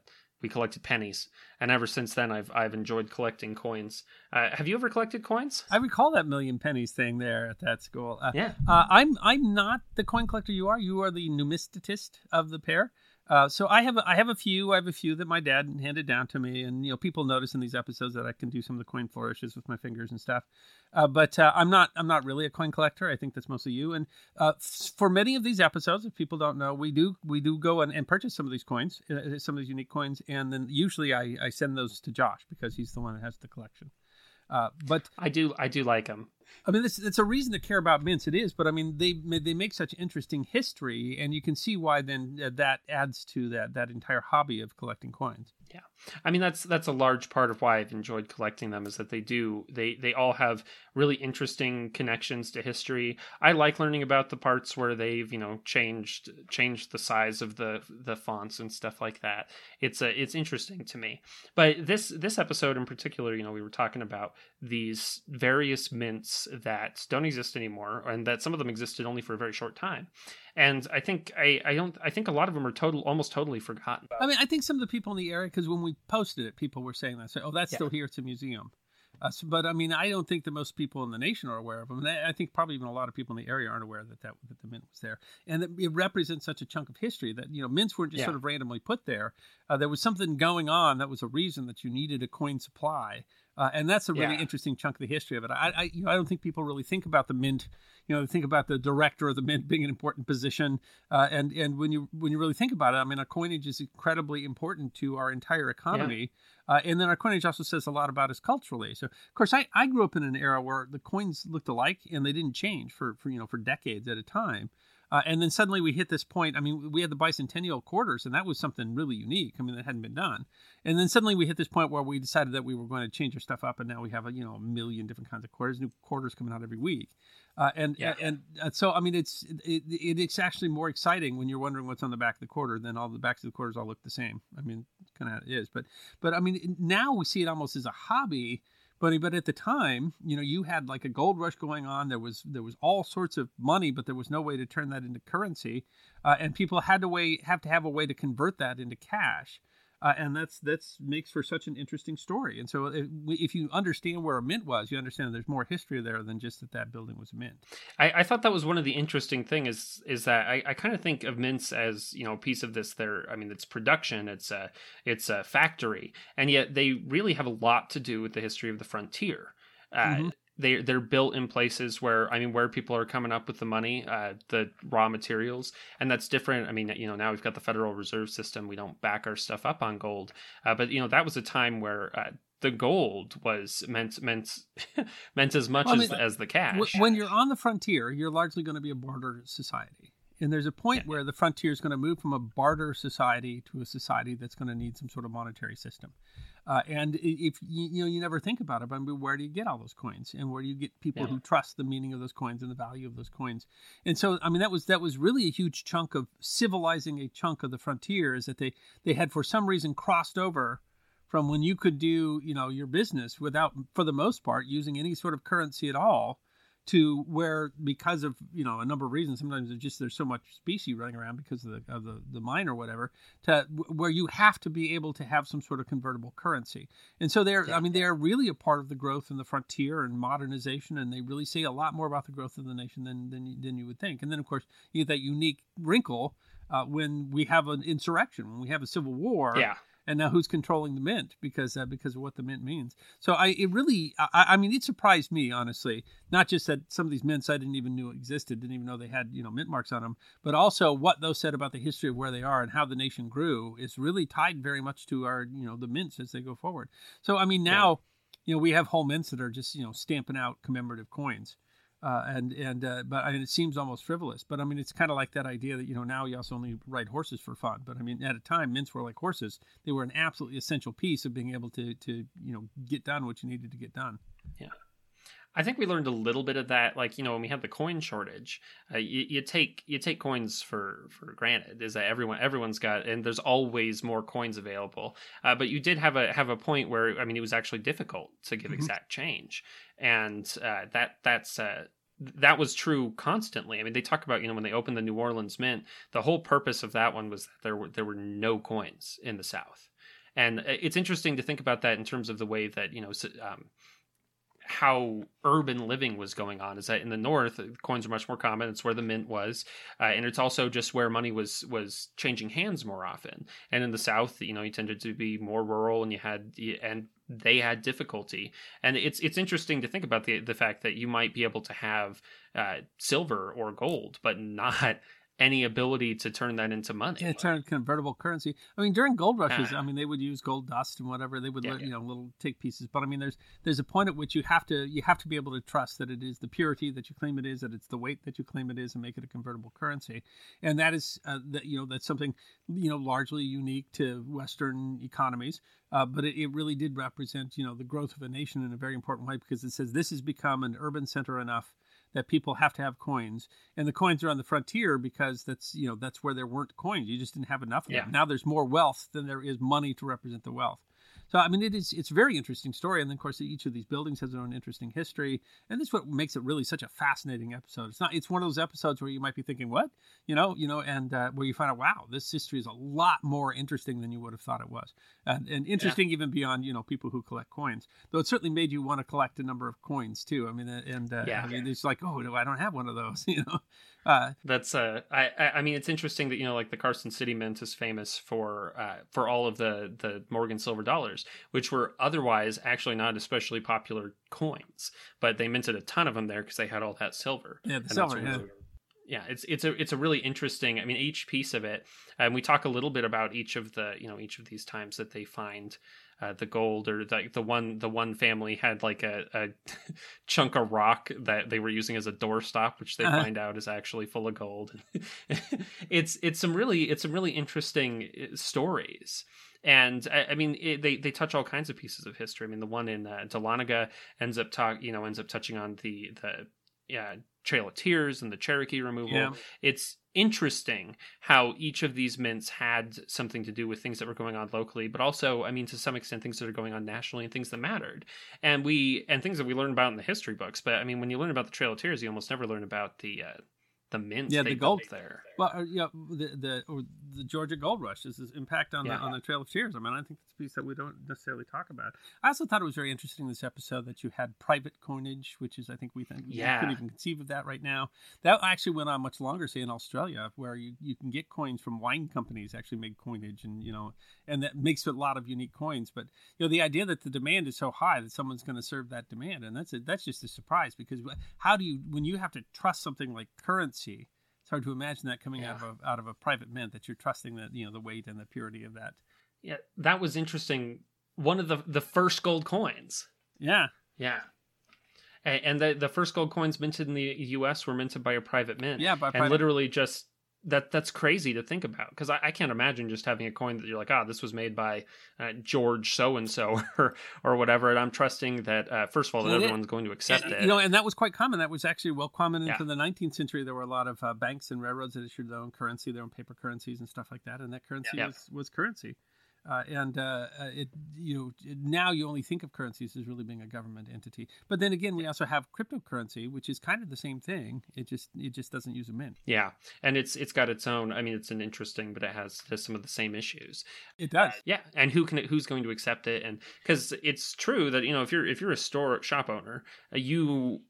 [0.45, 4.03] we collected pennies, and ever since then, I've I've enjoyed collecting coins.
[4.31, 5.65] Uh, have you ever collected coins?
[5.71, 8.19] I recall that million pennies thing there at that school.
[8.21, 10.79] Uh, yeah, uh, I'm I'm not the coin collector you are.
[10.79, 12.93] You are the numismatist of the pair.
[13.29, 14.73] Uh, so I have I have a few.
[14.73, 17.25] I have a few that my dad handed down to me, and you know people
[17.25, 19.79] notice in these episodes that I can do some of the coin flourishes with my
[19.79, 20.45] fingers and stuff.
[20.93, 23.11] Uh, but uh, I'm not I'm not really a coin collector.
[23.11, 23.95] I think that's mostly you.
[23.95, 24.53] And uh,
[24.97, 27.93] for many of these episodes, if people don't know, we do we do go and,
[27.93, 31.15] and purchase some of these coins, uh, some of these unique coins, and then usually
[31.15, 33.91] I, I send those to Josh because he's the one that has the collection.
[34.85, 36.29] But I do I do like them.
[36.67, 38.27] I mean, it's, it's a reason to care about mints.
[38.27, 41.77] It is, but I mean, they they make such interesting history, and you can see
[41.77, 45.53] why then uh, that adds to that that entire hobby of collecting coins.
[45.75, 45.81] Yeah,
[46.25, 49.11] I mean that's that's a large part of why I've enjoyed collecting them is that
[49.11, 53.19] they do they they all have really interesting connections to history.
[53.41, 57.57] I like learning about the parts where they've you know changed changed the size of
[57.57, 59.51] the the fonts and stuff like that.
[59.81, 61.23] It's a it's interesting to me.
[61.57, 64.35] But this this episode in particular, you know, we were talking about
[64.69, 69.35] these various mints that don't exist anymore, and that some of them existed only for
[69.35, 70.09] a very short time.
[70.57, 73.33] And I think I, I don't I think a lot of them are total almost
[73.33, 74.09] totally forgotten.
[74.21, 76.47] I mean, I think some of the people in the area because when we posted
[76.47, 77.77] it, people were saying that, say, "Oh, that's yeah.
[77.77, 78.07] still here.
[78.07, 78.71] It's a museum."
[79.23, 81.57] Uh, so, but I mean, I don't think that most people in the nation are
[81.57, 81.99] aware of them.
[81.99, 84.05] And I, I, think probably even a lot of people in the area aren't aware
[84.05, 86.97] that that, that the mint was there, and it, it represents such a chunk of
[86.97, 88.27] history that you know mints weren't just yeah.
[88.27, 89.35] sort of randomly put there.
[89.69, 92.59] Uh, there was something going on that was a reason that you needed a coin
[92.59, 93.25] supply
[93.57, 94.41] uh, and that's a really yeah.
[94.41, 95.51] interesting chunk of the history of it.
[95.51, 97.69] I, I, you know, I don't think people really think about the mint.
[98.07, 100.81] You know, think about the director of the mint being an important position.
[101.11, 103.67] Uh, and and when you when you really think about it, I mean, our coinage
[103.67, 106.31] is incredibly important to our entire economy.
[106.69, 106.77] Yeah.
[106.77, 108.95] Uh, and then our coinage also says a lot about us culturally.
[108.95, 112.01] So, of course, I, I grew up in an era where the coins looked alike
[112.11, 114.71] and they didn't change for, for you know for decades at a time.
[115.15, 116.57] Uh, and then suddenly we hit this point.
[116.57, 119.55] I mean, we had the bicentennial quarters, and that was something really unique.
[119.61, 120.45] I mean, that hadn't been done.
[120.85, 123.17] And then suddenly we hit this point where we decided that we were going to
[123.17, 125.45] change our stuff up, and now we have a you know a million different kinds
[125.45, 127.11] of quarters, new quarters coming out every week.
[127.57, 128.15] Uh, and, yeah.
[128.21, 131.61] and and uh, so I mean, it's it, it, it's actually more exciting when you're
[131.61, 133.77] wondering what's on the back of the quarter than all the backs of the quarters
[133.77, 134.41] all look the same.
[134.59, 134.85] I mean,
[135.17, 135.85] kind of is, but
[136.23, 138.63] but I mean, now we see it almost as a hobby
[139.05, 142.09] but but at the time, you know, you had like a gold rush going on.
[142.09, 144.89] There was there was all sorts of money, but there was no way to turn
[144.91, 145.85] that into currency,
[146.25, 148.97] uh, and people had to way have to have a way to convert that into
[148.97, 149.61] cash
[150.05, 152.61] uh, and that's that's makes for such an interesting story.
[152.61, 156.03] And so, if, if, you understand where a mint was, you understand there's more history
[156.03, 157.55] there than just that that building was a mint.
[157.99, 160.75] I, I thought that was one of the interesting things is is that I, I
[160.75, 162.93] kind of think of mints as you know a piece of this.
[162.93, 164.71] There, I mean, it's production, it's a
[165.07, 168.69] it's a factory, and yet they really have a lot to do with the history
[168.69, 169.55] of the frontier.
[169.91, 173.49] Uh, mm-hmm they they're built in places where I mean where people are coming up
[173.49, 176.69] with the money, uh, the raw materials, and that's different.
[176.69, 178.69] I mean, you know, now we've got the Federal Reserve System.
[178.69, 180.33] We don't back our stuff up on gold,
[180.65, 182.19] uh, but you know that was a time where.
[182.19, 184.59] Uh, the gold was meant meant
[185.37, 186.95] meant as much well, as, I mean, as the cash.
[186.97, 190.14] When you're on the frontier, you're largely going to be a barter society.
[190.45, 191.07] And there's a point yeah.
[191.07, 194.55] where the frontier is going to move from a barter society to a society that's
[194.55, 196.13] going to need some sort of monetary system.
[196.67, 199.49] Uh, and if you, you know you never think about it, but where do you
[199.49, 201.29] get all those coins, and where do you get people yeah.
[201.29, 203.67] who trust the meaning of those coins and the value of those coins?
[204.05, 207.29] And so, I mean, that was that was really a huge chunk of civilizing a
[207.29, 210.81] chunk of the frontier is that they they had for some reason crossed over
[211.27, 214.99] from when you could do you know your business without, for the most part, using
[214.99, 216.39] any sort of currency at all
[216.87, 220.25] to where because of you know a number of reasons sometimes it's just there's so
[220.25, 223.11] much specie running around because of the of the, the mine or whatever
[223.43, 226.89] to where you have to be able to have some sort of convertible currency.
[227.21, 227.77] And so they're yeah.
[227.77, 231.13] i mean they're really a part of the growth in the frontier and modernization and
[231.13, 233.79] they really say a lot more about the growth of the nation than than, than
[233.79, 234.23] you would think.
[234.23, 236.35] And then of course you get that unique wrinkle
[236.71, 239.75] uh, when we have an insurrection when we have a civil war yeah
[240.07, 242.95] and now who's controlling the mint because uh, because of what the mint means.
[243.21, 247.07] So I it really I, I, mean it surprised me honestly, not just that some
[247.07, 249.51] of these mints I didn't even know existed, didn't even know they had you know
[249.51, 252.43] mint marks on them, but also what those said about the history of where they
[252.43, 255.77] are and how the nation grew is really tied very much to our you know
[255.77, 256.89] the mints as they go forward.
[257.23, 257.91] So I mean now.
[257.91, 257.97] Yeah.
[258.47, 261.57] You know, we have whole mints that are just you know stamping out commemorative coins,
[262.05, 264.45] uh, and and uh, but I mean, it seems almost frivolous.
[264.47, 266.55] But I mean, it's kind of like that idea that you know now you also
[266.55, 267.81] only ride horses for fun.
[267.85, 270.93] But I mean, at a time, mints were like horses; they were an absolutely essential
[270.93, 273.95] piece of being able to to you know get done what you needed to get
[273.95, 274.19] done.
[274.61, 274.69] Yeah.
[275.57, 277.63] I think we learned a little bit of that, like you know, when we had
[277.63, 278.61] the coin shortage,
[278.93, 281.81] uh, you, you, take you take coins for for granted.
[281.81, 285.17] Is that everyone everyone's got, and there's always more coins available.
[285.45, 287.81] Uh, but you did have a have a point where I mean, it was actually
[287.81, 288.81] difficult to give mm-hmm.
[288.81, 289.63] exact change,
[289.99, 291.85] and uh, that that's uh,
[292.19, 293.79] that was true constantly.
[293.79, 296.23] I mean, they talk about you know when they opened the New Orleans Mint, the
[296.23, 299.45] whole purpose of that one was that there were there were no coins in the
[299.45, 299.89] South,
[300.35, 303.01] and uh, it's interesting to think about that in terms of the way that you
[303.01, 303.13] know.
[303.41, 303.67] Um,
[304.67, 308.37] how urban living was going on is that in the north coins are much more
[308.37, 308.69] common.
[308.69, 309.65] It's where the mint was
[310.01, 313.47] uh, and it's also just where money was was changing hands more often.
[313.71, 316.53] And in the south you know you tended to be more rural and you had
[316.83, 318.53] and they had difficulty.
[318.83, 321.63] And it's it's interesting to think about the the fact that you might be able
[321.63, 322.23] to have
[322.55, 324.99] uh, silver or gold but not
[325.39, 327.19] any ability to turn that into money.
[327.21, 328.55] Yeah, turn convertible currency.
[328.79, 331.41] I mean, during gold rushes, uh, I mean, they would use gold dust and whatever.
[331.41, 331.87] They would, yeah, let, yeah.
[331.87, 332.87] you know, little take pieces.
[332.87, 335.29] But I mean, there's there's a point at which you have to you have to
[335.29, 337.73] be able to trust that it is the purity that you claim it is, that
[337.73, 340.23] it's the weight that you claim it is, and make it a convertible currency.
[340.63, 342.35] And that is uh, that you know that's something
[342.69, 345.61] you know largely unique to Western economies.
[345.93, 348.73] Uh, but it, it, really did represent, you know, the growth of a nation in
[348.73, 351.73] a very important way because it says this has become an urban center enough
[352.15, 355.75] that people have to have coins, and the coins are on the frontier because that's
[355.75, 357.09] you know that's where there weren't coins.
[357.09, 358.03] You just didn't have enough of yeah.
[358.03, 358.13] them.
[358.13, 360.81] Now there's more wealth than there is money to represent the wealth.
[361.29, 363.67] So I mean, it is it's a very interesting story, and then of course each
[363.67, 366.65] of these buildings has their own interesting history, and this is what makes it really
[366.65, 367.89] such a fascinating episode.
[367.89, 369.91] It's not it's one of those episodes where you might be thinking, what,
[370.27, 372.73] you know, you know, and uh, where you find out, wow, this history is a
[372.73, 374.93] lot more interesting than you would have thought it was,
[375.27, 376.15] and, and interesting yeah.
[376.15, 377.89] even beyond you know people who collect coins.
[378.11, 380.49] Though it certainly made you want to collect a number of coins too.
[380.49, 382.75] I mean, uh, and uh, yeah, I mean, it's like, oh, no, I don't have
[382.75, 383.59] one of those, you know.
[384.07, 387.35] Uh, That's uh, I I mean, it's interesting that you know, like the Carson City
[387.35, 391.95] Mint is famous for uh, for all of the the Morgan silver dollars, which were
[391.99, 396.57] otherwise actually not especially popular coins, but they minted a ton of them there because
[396.57, 397.61] they had all that silver.
[397.65, 398.21] Yeah, the silver.
[398.21, 398.39] Yeah.
[399.07, 400.79] yeah, it's it's a it's a really interesting.
[400.79, 401.87] I mean, each piece of it,
[402.19, 404.65] and we talk a little bit about each of the you know each of these
[404.67, 405.79] times that they find
[406.21, 409.49] uh, the gold or the the one the one family had like a, a
[410.27, 413.23] chunk of rock that they were using as a doorstop, which they uh-huh.
[413.23, 414.73] find out is actually full of gold.
[415.91, 419.25] it's it's some really it's some really interesting uh, stories.
[419.63, 422.47] And I, I mean, it, they they touch all kinds of pieces of history.
[422.47, 423.89] I mean, the one in uh, Dahlonega
[424.21, 426.47] ends up talk, you know, ends up touching on the the
[426.89, 429.17] yeah Trail of Tears and the Cherokee removal.
[429.17, 429.33] Yeah.
[429.63, 434.15] It's interesting how each of these mints had something to do with things that were
[434.15, 436.85] going on locally, but also, I mean, to some extent, things that are going on
[436.85, 438.05] nationally and things that mattered.
[438.43, 440.61] And we and things that we learn about in the history books.
[440.61, 442.63] But I mean, when you learn about the Trail of Tears, you almost never learn
[442.63, 443.41] about the uh,
[443.91, 444.35] the mints.
[444.35, 445.23] Yeah, the gold there.
[445.39, 446.83] Well, uh, yeah, the the or
[447.17, 448.97] the Georgia Gold Rush is impact on yeah.
[448.97, 449.75] the on the Trail of Tears.
[449.77, 451.95] I mean, I think it's a piece that we don't necessarily talk about.
[452.23, 455.59] I also thought it was very interesting this episode that you had private coinage, which
[455.59, 456.57] is I think we think yeah.
[456.57, 457.91] we couldn't even conceive of that right now.
[458.23, 461.61] That actually went on much longer, say in Australia, where you, you can get coins
[461.61, 463.95] from wine companies actually make coinage, and you know,
[464.29, 465.91] and that makes a lot of unique coins.
[465.95, 466.05] But
[466.39, 468.91] you know, the idea that the demand is so high that someone's going to serve
[468.91, 471.01] that demand, and that's a, that's just a surprise because
[471.39, 474.09] how do you when you have to trust something like currency?
[474.45, 475.53] It's hard to imagine that coming yeah.
[475.53, 477.81] out of a, out of a private mint that you're trusting that you know the
[477.81, 478.93] weight and the purity of that.
[479.43, 480.81] Yeah, that was interesting.
[481.17, 483.09] One of the the first gold coins.
[483.39, 484.21] Yeah, yeah.
[485.25, 487.67] And the the first gold coins minted in the U.S.
[487.67, 488.83] were minted by a private mint.
[488.83, 490.09] Yeah, by and literally just
[490.47, 493.57] that that's crazy to think about because I, I, can't imagine just having a coin
[493.59, 494.85] that you're like, ah, oh, this was made by
[495.19, 497.71] uh, George so and so or or whatever.
[497.71, 500.41] And I'm trusting that uh, first of all that everyone's it, going to accept it.
[500.43, 501.39] You know, and that was quite common.
[501.39, 502.67] That was actually well common into yeah.
[502.67, 503.45] the 19th century.
[503.45, 506.03] There were a lot of uh, banks and railroads that issued their own currency, their
[506.03, 508.07] own paper currencies and stuff like that, and that currency yeah.
[508.07, 508.97] was was currency.
[509.49, 513.25] Uh, and uh, uh, it you know now you only think of currencies as really
[513.25, 514.27] being a government entity.
[514.49, 517.63] But then again, we also have cryptocurrency, which is kind of the same thing.
[517.77, 519.19] It just it just doesn't use a mint.
[519.27, 519.51] Yeah,
[519.83, 520.93] and it's it's got its own.
[520.93, 523.65] I mean, it's an interesting, but it has, has some of the same issues.
[523.99, 524.33] It does.
[524.47, 526.23] Yeah, and who can who's going to accept it?
[526.23, 529.65] And because it's true that you know if you're if you're a store shop owner,
[529.93, 530.61] uh, you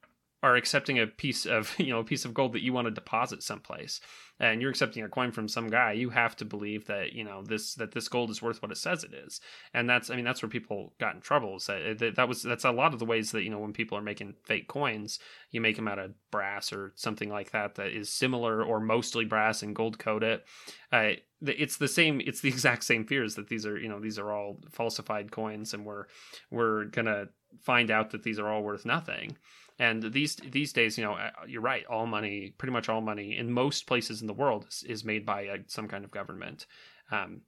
[0.45, 2.91] are accepting a piece of you know a piece of gold that you want to
[2.91, 3.99] deposit someplace.
[4.37, 5.93] And you're accepting a coin from some guy.
[5.93, 8.77] You have to believe that you know this that this gold is worth what it
[8.77, 9.41] says it is.
[9.73, 12.71] And that's i mean that's where people got in trouble that, that was that's a
[12.71, 15.19] lot of the ways that you know when people are making fake coins
[15.51, 19.25] you make them out of brass or something like that that is similar or mostly
[19.25, 20.45] brass and gold coat it.
[20.91, 24.19] Uh, it's the same it's the exact same fears that these are you know these
[24.19, 26.05] are all falsified coins and we're
[26.51, 27.27] we're gonna
[27.61, 29.37] find out that these are all worth nothing
[29.77, 31.85] and these these days, you know, uh, you're right.
[31.85, 35.25] All money, pretty much all money, in most places in the world, is, is made
[35.25, 36.65] by a, some kind of government,
[37.11, 37.41] um,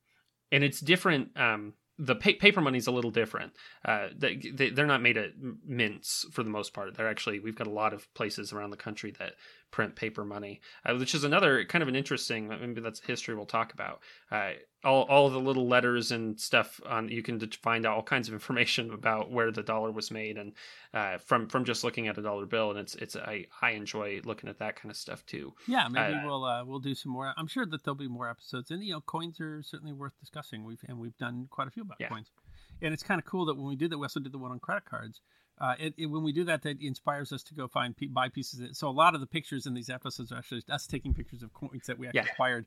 [0.52, 1.30] and it's different.
[1.38, 3.54] Um, the pa- paper money is a little different.
[3.84, 4.40] Uh, they,
[4.78, 5.32] are not made at
[5.66, 6.96] mints for the most part.
[6.96, 9.34] They're actually we've got a lot of places around the country that
[9.72, 12.48] print paper money, uh, which is another kind of an interesting.
[12.48, 14.02] Maybe that's history we'll talk about.
[14.32, 14.52] Uh,
[14.84, 18.34] all all the little letters and stuff on you can find out all kinds of
[18.34, 20.54] information about where the dollar was made and
[20.94, 22.72] uh, from from just looking at a dollar bill.
[22.72, 25.54] And it's it's I I enjoy looking at that kind of stuff too.
[25.68, 27.34] Yeah, maybe uh, we'll uh, we'll do some more.
[27.38, 30.64] I'm sure that there'll be more episodes, and you know, coins are certainly worth discussing.
[30.64, 32.10] We've and we've done quite a few about yeah.
[32.10, 32.32] coins,
[32.82, 34.52] and it's kind of cool that when we did that, we also did the one
[34.52, 35.22] on credit cards
[35.60, 38.78] uh, it, it, when we do that, that inspires us to go find buy pieces.
[38.78, 41.54] So a lot of the pictures in these episodes are actually us taking pictures of
[41.54, 42.26] coins that we yeah.
[42.32, 42.66] acquired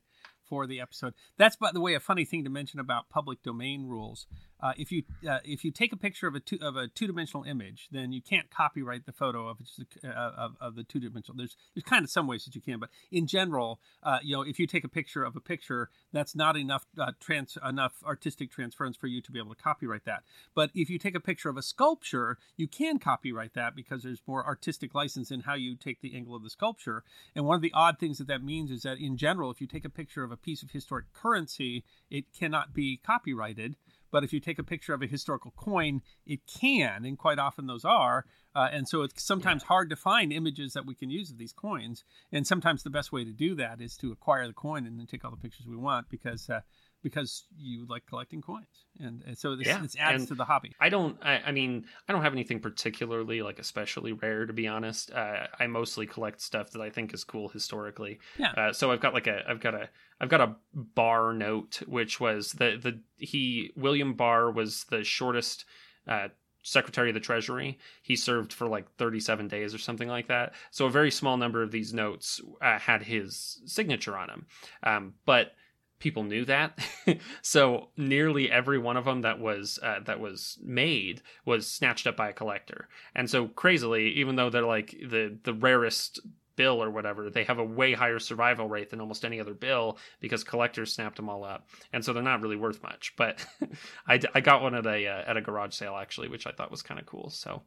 [0.51, 1.13] for the episode.
[1.37, 4.27] That's, by the way, a funny thing to mention about public domain rules.
[4.61, 7.07] Uh, if you uh, if you take a picture of a two, of a two
[7.07, 9.59] dimensional image, then you can't copyright the photo of
[10.03, 11.37] uh, of, of the two dimensional.
[11.37, 14.43] There's there's kind of some ways that you can, but in general, uh, you know,
[14.43, 18.51] if you take a picture of a picture, that's not enough uh, trans enough artistic
[18.51, 20.23] transference for you to be able to copyright that.
[20.53, 24.21] But if you take a picture of a sculpture, you can copyright that because there's
[24.27, 27.03] more artistic license in how you take the angle of the sculpture.
[27.35, 29.65] And one of the odd things that that means is that in general, if you
[29.65, 33.75] take a picture of a piece of historic currency, it cannot be copyrighted.
[34.11, 37.67] But if you take a picture of a historical coin, it can, and quite often
[37.67, 38.25] those are.
[38.53, 39.67] Uh, and so it's sometimes yeah.
[39.67, 42.03] hard to find images that we can use of these coins.
[42.31, 45.07] And sometimes the best way to do that is to acquire the coin and then
[45.07, 46.59] take all the pictures we want because uh,
[47.03, 49.79] because you like collecting coins, and, and so this, yeah.
[49.79, 50.73] this adds and to the hobby.
[50.79, 51.17] I don't.
[51.21, 55.11] I, I, mean, I don't have anything particularly like especially rare to be honest.
[55.11, 58.19] Uh, I mostly collect stuff that I think is cool historically.
[58.37, 58.51] Yeah.
[58.51, 62.19] Uh, so I've got like a, I've got a, I've got a Barr note, which
[62.19, 65.65] was the the he William Barr was the shortest.
[66.07, 66.29] Uh,
[66.63, 67.79] Secretary of the Treasury.
[68.03, 70.53] He served for like 37 days or something like that.
[70.69, 74.45] So a very small number of these notes uh, had his signature on them.
[74.83, 75.53] Um, but
[76.01, 76.77] people knew that.
[77.41, 82.15] So nearly every one of them that was uh, that was made was snatched up
[82.15, 82.87] by a collector.
[83.15, 86.19] And so crazily even though they're like the the rarest
[86.55, 89.97] bill or whatever they have a way higher survival rate than almost any other bill
[90.19, 91.67] because collectors snapped them all up.
[91.93, 93.13] And so they're not really worth much.
[93.17, 93.45] But
[94.07, 96.71] I, I got one at a uh, at a garage sale actually which i thought
[96.71, 97.29] was kind of cool.
[97.29, 97.63] So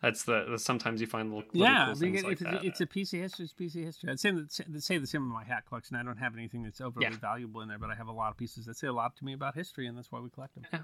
[0.00, 2.64] that's the, the, sometimes you find little, little yeah cool things like that.
[2.64, 3.44] it's a uh, piece of history.
[3.44, 4.10] It's a piece of history.
[4.10, 5.96] I'd say the, say the same in my hat collection.
[5.96, 7.16] I don't have anything that's overly yeah.
[7.16, 9.24] valuable in there, but I have a lot of pieces that say a lot to
[9.24, 10.64] me about history, and that's why we collect them.
[10.72, 10.80] Yeah.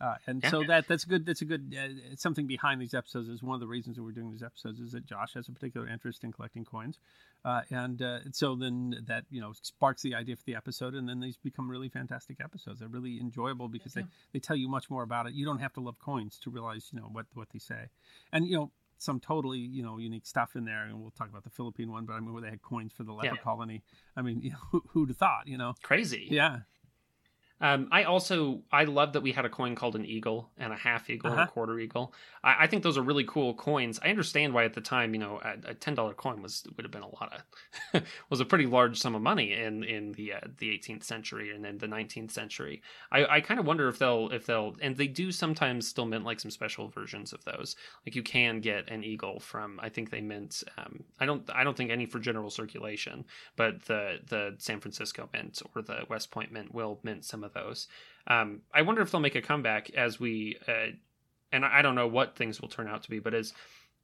[0.00, 0.50] Uh, and yeah.
[0.50, 1.26] so that that's good.
[1.26, 3.28] That's a good uh, something behind these episodes.
[3.28, 5.52] Is one of the reasons that we're doing these episodes is that Josh has a
[5.52, 6.98] particular interest in collecting coins,
[7.44, 11.06] uh, and uh, so then that you know sparks the idea for the episode, and
[11.06, 12.80] then these become really fantastic episodes.
[12.80, 14.04] They're really enjoyable because yeah.
[14.04, 15.34] they, they tell you much more about it.
[15.34, 17.88] You don't have to love coins to realize you know what what they say,
[18.32, 21.44] and you know some totally you know unique stuff in there, and we'll talk about
[21.44, 22.04] the Philippine one.
[22.04, 23.42] But I mean, where they had coins for the leper yeah.
[23.42, 23.82] colony.
[24.16, 25.46] I mean, you know, who, who'd have thought?
[25.46, 26.28] You know, crazy.
[26.30, 26.60] Yeah,
[27.60, 30.76] um, I also I love that we had a coin called an eagle and a
[30.76, 31.34] half eagle uh-huh.
[31.34, 31.52] and a uh-huh.
[31.52, 32.14] quarter eagle.
[32.42, 34.00] I, I, think those are really cool coins.
[34.02, 36.84] I understand why at the time, you know, a, a ten dollar coin was would
[36.84, 37.44] have been a lot
[37.92, 41.54] of was a pretty large sum of money in in the uh, the 18th century
[41.54, 42.80] and then the 19th century.
[43.12, 46.24] I, I kind of wonder if they'll if they'll and they do sometimes still mint
[46.24, 47.76] like some special versions of those.
[48.06, 51.62] Like you can get an eagle from I think they mint um, I don't I
[51.62, 56.30] don't think any for general circulation, but the the San Francisco mint or the West
[56.30, 57.88] Point mint will mint some of of those.
[58.26, 60.92] Um, I wonder if they'll make a comeback as we, uh,
[61.52, 63.52] and I don't know what things will turn out to be, but as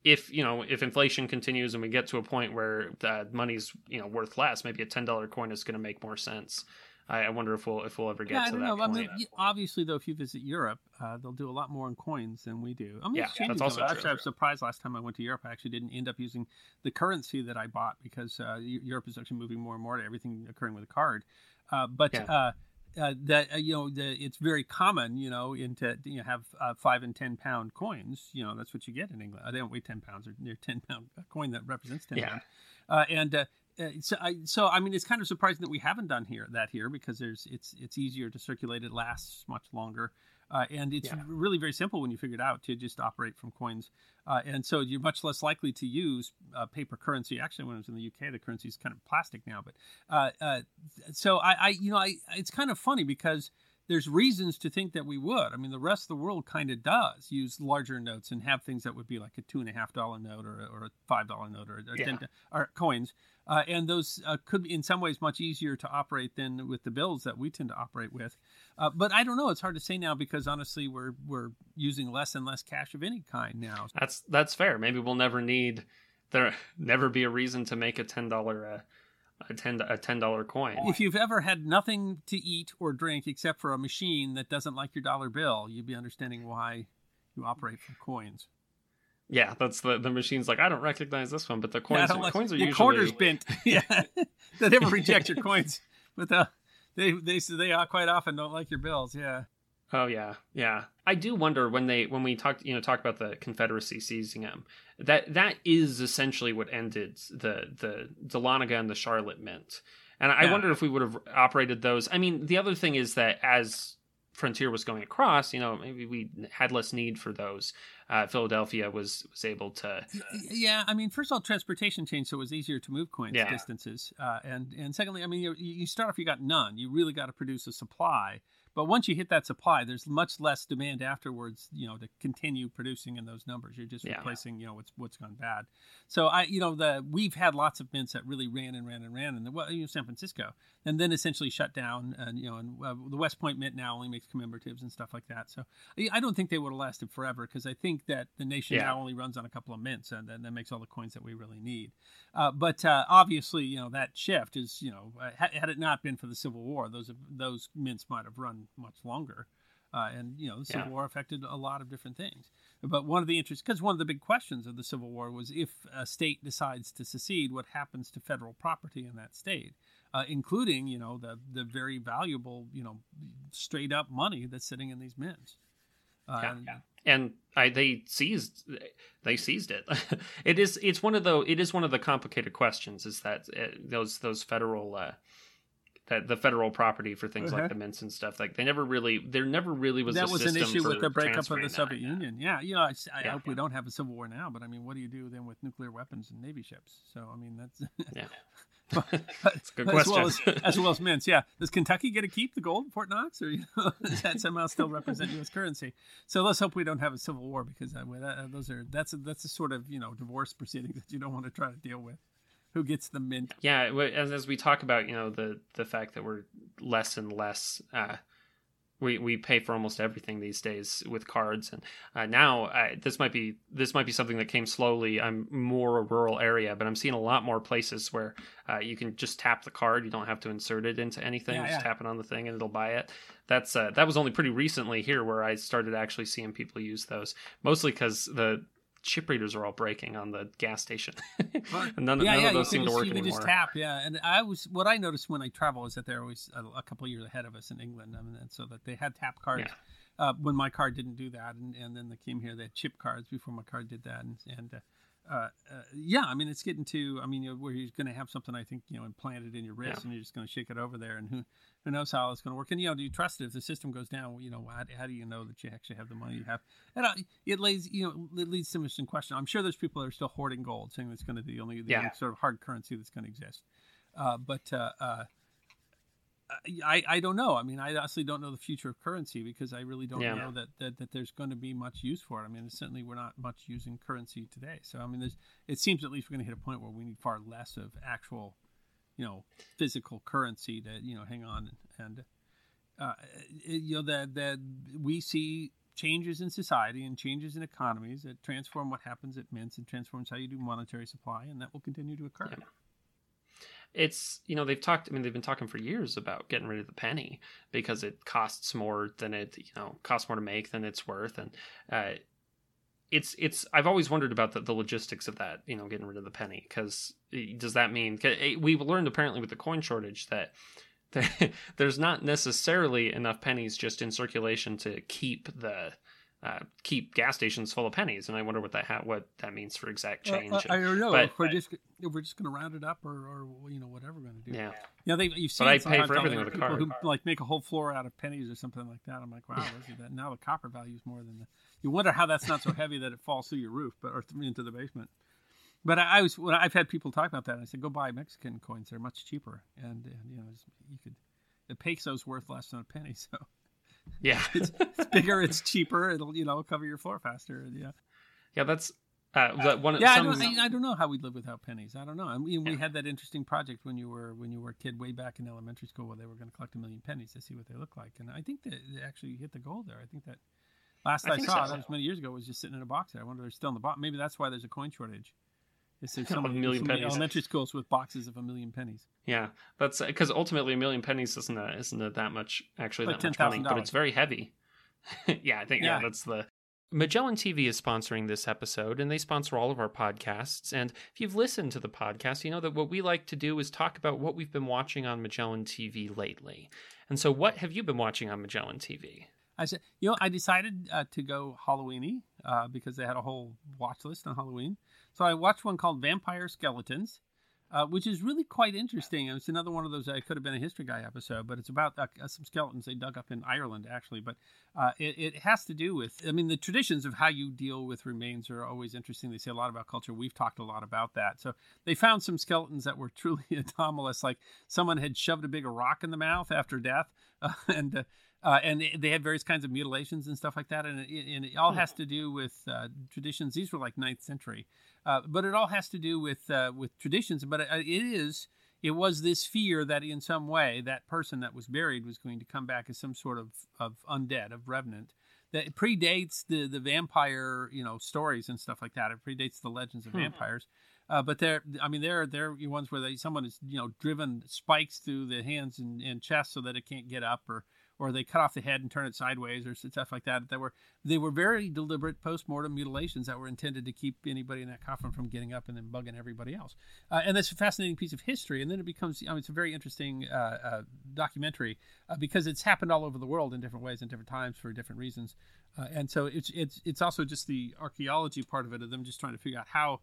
[0.05, 3.73] if you know if inflation continues and we get to a point where the money's
[3.89, 6.65] you know worth less, maybe a ten dollar coin is going to make more sense.
[7.09, 8.77] I, I, wonder if we'll if we'll ever get yeah, to that know.
[8.77, 8.91] point.
[8.91, 11.95] I mean, obviously, though, if you visit Europe, uh, they'll do a lot more in
[11.95, 13.01] coins than we do.
[13.03, 13.89] I mean, yeah, that's also true.
[13.89, 15.43] Actually, I was surprised last time I went to Europe.
[15.45, 16.47] I actually didn't end up using
[16.83, 20.05] the currency that I bought because uh, Europe is actually moving more and more to
[20.05, 21.23] everything occurring with a card.
[21.71, 22.51] Uh, but yeah.
[22.99, 26.25] Uh, uh, that uh, you know the, it's very common you know into you know,
[26.25, 29.45] have uh, five and ten pound coins you know that's what you get in England.
[29.47, 32.29] Uh, they don't weigh ten pounds or near ten pound coin that represents ten yeah.
[32.29, 32.43] pounds.
[32.89, 33.45] Uh, and uh,
[34.01, 36.71] so I, so I mean it's kind of surprising that we haven't done here that
[36.71, 40.13] here because there's it's it's easier to circulate it lasts much longer
[40.51, 41.23] uh, and it's yeah.
[41.27, 43.91] really very simple when you figure it out to just operate from coins.
[44.27, 47.41] Uh, and so you're much less likely to use uh, paper currency.
[47.41, 49.61] Actually, when I was in the UK, the currency is kind of plastic now.
[49.65, 49.75] But
[50.09, 50.61] uh, uh,
[51.13, 53.51] so I, I, you know, I, it's kind of funny because
[53.89, 55.53] there's reasons to think that we would.
[55.53, 58.63] I mean, the rest of the world kind of does use larger notes and have
[58.63, 60.91] things that would be like a two and a half dollar note or, or a
[61.07, 62.05] five dollar note or, or, yeah.
[62.07, 63.13] 10, or coins.
[63.49, 66.83] Uh, and those uh, could be in some ways much easier to operate than with
[66.83, 68.37] the bills that we tend to operate with.
[68.77, 72.11] Uh, but I don't know; it's hard to say now because honestly, we're we're using
[72.11, 73.87] less and less cash of any kind now.
[73.95, 74.79] That's that's fair.
[74.79, 75.85] Maybe we'll never need
[76.33, 78.81] there never be a reason to make a ten dollar uh,
[79.49, 80.77] a ten a ten dollar coin.
[80.87, 84.75] If you've ever had nothing to eat or drink except for a machine that doesn't
[84.75, 86.87] like your dollar bill, you'd be understanding why
[87.37, 88.49] you operate from coins.
[89.29, 92.17] Yeah, that's the the machine's like I don't recognize this one, but the coins Yeah,
[92.17, 93.45] like- coins are your usually quarters bent.
[93.65, 93.83] yeah,
[94.59, 95.81] they never reject your coins,
[96.17, 96.47] but uh,
[96.95, 99.15] they they they quite often don't like your bills.
[99.15, 99.45] Yeah.
[99.93, 100.85] Oh yeah, yeah.
[101.07, 104.43] I do wonder when they when we talked you know talk about the Confederacy seizing
[104.43, 104.65] them
[104.99, 109.83] that that is essentially what ended the the Dahlonega and the Charlotte Mint,
[110.19, 110.53] and I Yeah.
[110.53, 112.09] wonder if we would have operated those.
[112.11, 113.97] I mean, the other thing is that as
[114.33, 117.73] Frontier was going across, you know, maybe we had less need for those.
[118.11, 120.05] Uh, Philadelphia was was able to
[120.51, 123.37] Yeah, I mean, first of all, transportation changed, so it was easier to move coins
[123.37, 123.51] Yeah.
[123.51, 126.77] distances, uh, and and secondly, I mean, you, you start off, you got none.
[126.77, 128.41] You really got to produce a supply,
[128.77, 131.69] but once you hit that supply, there's much less demand afterwards.
[131.73, 134.19] You know, to continue producing in those numbers, you're just Yeah.
[134.19, 135.65] replacing, you know, what's what's gone bad.
[136.07, 139.03] So I, you know, the we've had lots of mints that really ran and ran
[139.03, 140.53] and ran, and the, well, you know, San Francisco,
[140.85, 143.97] and then essentially shut down, and you know, and uh, the West Point Mint now
[143.97, 145.51] only makes commemoratives and stuff like that.
[145.51, 145.65] So
[145.99, 148.77] I- I don't think they would have lasted forever because I think that the nation
[148.77, 148.85] Yeah.
[148.85, 151.15] now only runs on a couple of mints, and then that makes all the coins
[151.15, 151.93] that we really need.
[152.35, 155.79] Uh, but uh, obviously, you know that shift is, you know, uh, had, had it
[155.79, 159.47] not been for the Civil War, those those mints might have run much longer.
[159.95, 160.93] Uh, and you know, the Civil Yeah.
[160.93, 162.51] War affected a lot of different things.
[162.83, 165.31] But one of the interests, because one of the big questions of the Civil War
[165.31, 169.75] was if a state decides to secede, what happens to federal property in that state,
[170.13, 172.99] uh, including you know the the very valuable you know
[173.53, 175.57] straight up money that's sitting in these mints.
[176.29, 176.51] Uh, Yeah.
[176.53, 176.69] and-
[177.09, 178.69] and I, they seized
[179.23, 179.85] they seized it.
[180.45, 183.49] it is it's one of the it is one of the complicated questions is that
[183.57, 185.13] uh, those those federal uh,
[186.09, 187.63] that the federal property for things Uh-huh.
[187.63, 190.45] like the mints and stuff like they never really there never really was that was
[190.47, 191.71] an issue with the breakup of the that.
[191.73, 192.39] Soviet Union.
[192.41, 193.31] Yeah, you know, I, I Yeah.
[193.33, 195.29] hope we don't have a civil war now, but I mean, what do you do
[195.29, 196.93] then with nuclear weapons and navy ships?
[197.13, 197.83] So I mean, that's
[198.15, 198.25] Yeah.
[198.95, 199.21] but, a
[199.75, 200.55] good as well question.
[200.59, 201.27] as, as well as mints.
[201.27, 204.23] Yeah, does Kentucky get to keep the gold in Fort Knox, or you know, does
[204.23, 205.49] that somehow still represent U.S.
[205.49, 205.93] currency?
[206.29, 208.87] So let's hope we don't have a civil war because that, way- that, those are
[208.89, 211.51] that's a, that's a sort of you know divorce proceeding that you don't want to
[211.51, 212.15] try to deal with.
[212.77, 213.55] Who gets the mint?
[213.63, 216.43] yeah as, as we talk about you know the the fact that we're
[216.79, 218.17] less and less uh
[219.01, 221.71] we, we pay for almost everything these days with cards.
[221.71, 221.83] And
[222.15, 225.21] uh, now uh, this might be this might be something that came slowly.
[225.21, 228.35] I'm more a rural area but i'm seeing a lot more places where
[228.69, 230.05] uh, you can just tap the card.
[230.05, 231.57] You don't have to insert it into anything.
[231.57, 231.89] Yeah, just yeah.
[231.89, 233.11] tap it on the thing and it'll buy it.
[233.49, 237.05] That's uh, that was only pretty recently here where i started actually seeing people use
[237.07, 238.65] those mostly because the
[239.07, 241.55] chip readers are all breaking on the gas station and
[242.01, 243.47] none, yeah, none yeah, of those seem can to just, work you can anymore just
[243.47, 244.05] tap, yeah.
[244.05, 246.83] And I was what I noticed when I travel is that they're always a, a
[246.83, 249.15] couple of years ahead of us in England, I mean, and so that they had
[249.15, 249.65] tap cards.
[249.67, 249.75] Yeah.
[250.19, 252.75] Uh, when my card didn't do that, and, and then they came here, they had
[252.75, 254.79] chip cards before my card did that, and, and uh,
[255.31, 255.49] uh, uh,
[255.95, 258.65] yeah, I mean, it's getting to, I mean, where you're going to have something, I
[258.65, 260.01] think, you know, implanted in your wrist, Yeah.
[260.05, 261.45] and you're just going to shake it over there, and who
[261.85, 262.71] who knows how it's going to work?
[262.73, 264.41] And you know, do you trust it if the system goes down?
[264.41, 266.61] You know, how, how do you know that you actually have the money you have?
[266.97, 269.37] And uh, it lays, you know, it leads to an interesting question.
[269.37, 271.61] I'm sure there's people that are still hoarding gold, saying it's going to be the
[271.61, 271.99] only, the Yeah.
[271.99, 273.63] only sort of hard currency that's going to exist.
[274.17, 275.25] Uh, but uh, uh,
[276.85, 277.57] I, I don't know.
[277.57, 280.35] I mean, I honestly don't know the future of currency because I really don't Yeah.
[280.35, 282.45] know that, that, that there's going to be much use for it.
[282.45, 284.79] I mean, certainly we're not much using currency today.
[284.83, 286.91] So, I mean, there's, it seems at least we're going to hit a point where
[286.91, 288.57] we need far less of actual,
[289.17, 289.45] you know,
[289.77, 292.25] physical currency to, you know, hang on and,
[293.01, 293.15] uh,
[293.65, 294.59] you know, that, that
[295.03, 299.79] we see changes in society and changes in economies that transform what happens at mints
[299.79, 302.49] and transforms how you do monetary supply, and that will continue to occur.
[302.51, 302.65] Yeah.
[303.97, 306.79] It's you know they've talked i mean they've been talking for years about getting rid
[306.79, 307.41] of the penny
[307.73, 311.39] because it costs more than it you know costs more to make than it's worth.
[311.39, 311.51] And
[311.91, 312.19] uh
[313.11, 316.17] it's it's i've always wondered about the, the logistics of that you know getting rid
[316.19, 316.67] of the penny.
[316.69, 317.15] Because
[317.57, 320.53] does that mean eh, we've learned apparently with the coin shortage that
[321.13, 325.93] there- there's not necessarily enough pennies just in circulation to keep the
[326.47, 329.53] uh, keep gas stations full of pennies, and I wonder what that ha- what that
[329.55, 330.53] means for exact change.
[330.53, 332.75] Uh, I, I don't know But- if we're just if we're just going to round
[332.75, 334.57] it up or, or you know whatever we're going to do.
[334.57, 334.73] yeah,
[335.07, 336.79] Yeah, they you've seen I pay for everything with a card.
[336.79, 339.21] who like make a whole floor out of pennies or something like that.
[339.23, 339.65] I'm like, wow,
[339.99, 340.13] that.
[340.13, 341.47] Now the copper value is more than the.
[341.83, 344.25] You wonder how that's not so heavy that it falls through your roof, but or
[344.41, 345.09] into the basement.
[345.85, 347.53] But I, I was when I've had people talk about that.
[347.55, 350.43] And I said, go buy Mexican coins; they're much cheaper, and, and you know
[350.91, 351.15] you could.
[351.69, 353.39] The peso's worth less than a penny, so
[354.21, 354.43] yeah.
[354.55, 356.11] it's, it's bigger, it's cheaper.
[356.11, 357.69] It'll you know cover your floor faster.
[357.73, 357.93] Yeah.
[358.55, 358.93] Yeah, that's
[359.37, 360.01] uh, one.
[360.01, 361.95] Yeah, some, I, don't, I, I don't know how we'd live without pennies.
[361.95, 362.27] I don't know.
[362.27, 364.99] I mean, we had that interesting project when you were when you were a kid
[364.99, 367.41] way back in elementary school where they were going to collect a million pennies to
[367.43, 369.99] see what they look like, and I think that they actually hit the goal there.
[370.03, 370.39] I think that
[371.05, 371.73] last I I, think saw, so.
[371.73, 373.21] that was many years ago, was just sitting in a box there.
[373.21, 373.99] I wonder if they're still in the box.
[374.01, 375.35] Maybe that's why there's a coin shortage.
[376.03, 377.05] Is there A some, million some pennies.
[377.05, 379.07] elementary schools with boxes of a million pennies?
[379.27, 383.21] Yeah, that's because ultimately a million pennies isn't a, isn't a that much actually Like
[383.21, 384.53] that much money, but it's very heavy.
[385.43, 385.97] yeah, I think yeah.
[385.97, 386.03] Yeah.
[386.03, 386.47] that's the
[386.93, 390.73] Magellan TV is sponsoring this episode, and they sponsor all of our podcasts.
[390.73, 393.59] And if you've listened to the podcast, you know that what we like to do
[393.59, 396.71] is talk about what we've been watching on Magellan TV lately.
[397.11, 399.27] And so, what have you been watching on Magellan TV?
[399.59, 403.23] I said, you know, I decided uh, to go Halloweeny uh, because they had a
[403.23, 404.77] whole watch list on Halloween.
[405.17, 407.21] So I watched one called Vampire Skeletons,
[407.73, 409.29] uh, which is really quite interesting.
[409.29, 410.09] It's another one of those.
[410.09, 412.95] I could have been a History Guy episode, but it's about uh, some skeletons they
[412.95, 414.21] dug up in Ireland, actually.
[414.21, 414.37] But
[414.79, 417.87] uh, it, it has to do with, I mean, the traditions of how you deal
[417.87, 419.31] with remains are always interesting.
[419.31, 420.13] They say a lot about culture.
[420.13, 421.41] We've talked a lot about that.
[421.41, 421.55] So
[421.87, 424.37] they found some skeletons that were truly anomalous, like
[424.69, 427.07] someone had shoved a big rock in the mouth after death,
[427.41, 427.97] uh, and.
[427.99, 428.03] Uh,
[428.43, 431.35] uh, and they- they had various kinds of mutilations and stuff like that, and it,
[431.35, 433.55] and it all has to do with uh, traditions.
[433.55, 434.67] These were like ninth century,
[435.07, 437.45] uh, but it all has to do with uh, with traditions.
[437.45, 438.49] But it, it is
[438.83, 442.39] it was this fear that in some way that person that was buried was going
[442.41, 443.49] to come back as some sort of
[443.81, 445.13] of undead, of revenant.
[445.53, 449.11] That predates the the vampire you know stories and stuff like that.
[449.13, 450.19] It predates the legends of Hmm.
[450.19, 450.67] vampires.
[451.09, 454.43] Uh, but they're, I mean, they're they're ones where they someone is you know driven
[454.49, 457.65] spikes through the hands and, and chest so that it can't get up, or
[457.99, 460.49] or they cut off the head and turn it sideways, or stuff like that.
[460.51, 460.73] That were
[461.05, 465.13] they were very deliberate post-mortem mutilations that were intended to keep anybody in that coffin
[465.13, 466.77] from getting up and then bugging everybody else.
[467.11, 468.61] Uh, and that's a fascinating piece of history.
[468.61, 470.83] And then it becomes, I mean, it's a very interesting uh, uh,
[471.15, 471.79] documentary
[472.09, 474.73] uh, because it's happened all over the world in different ways and different times for
[474.73, 475.35] different reasons.
[475.79, 479.05] Uh, and so it's it's it's also just the archaeology part of it of them
[479.05, 480.01] just trying to figure out how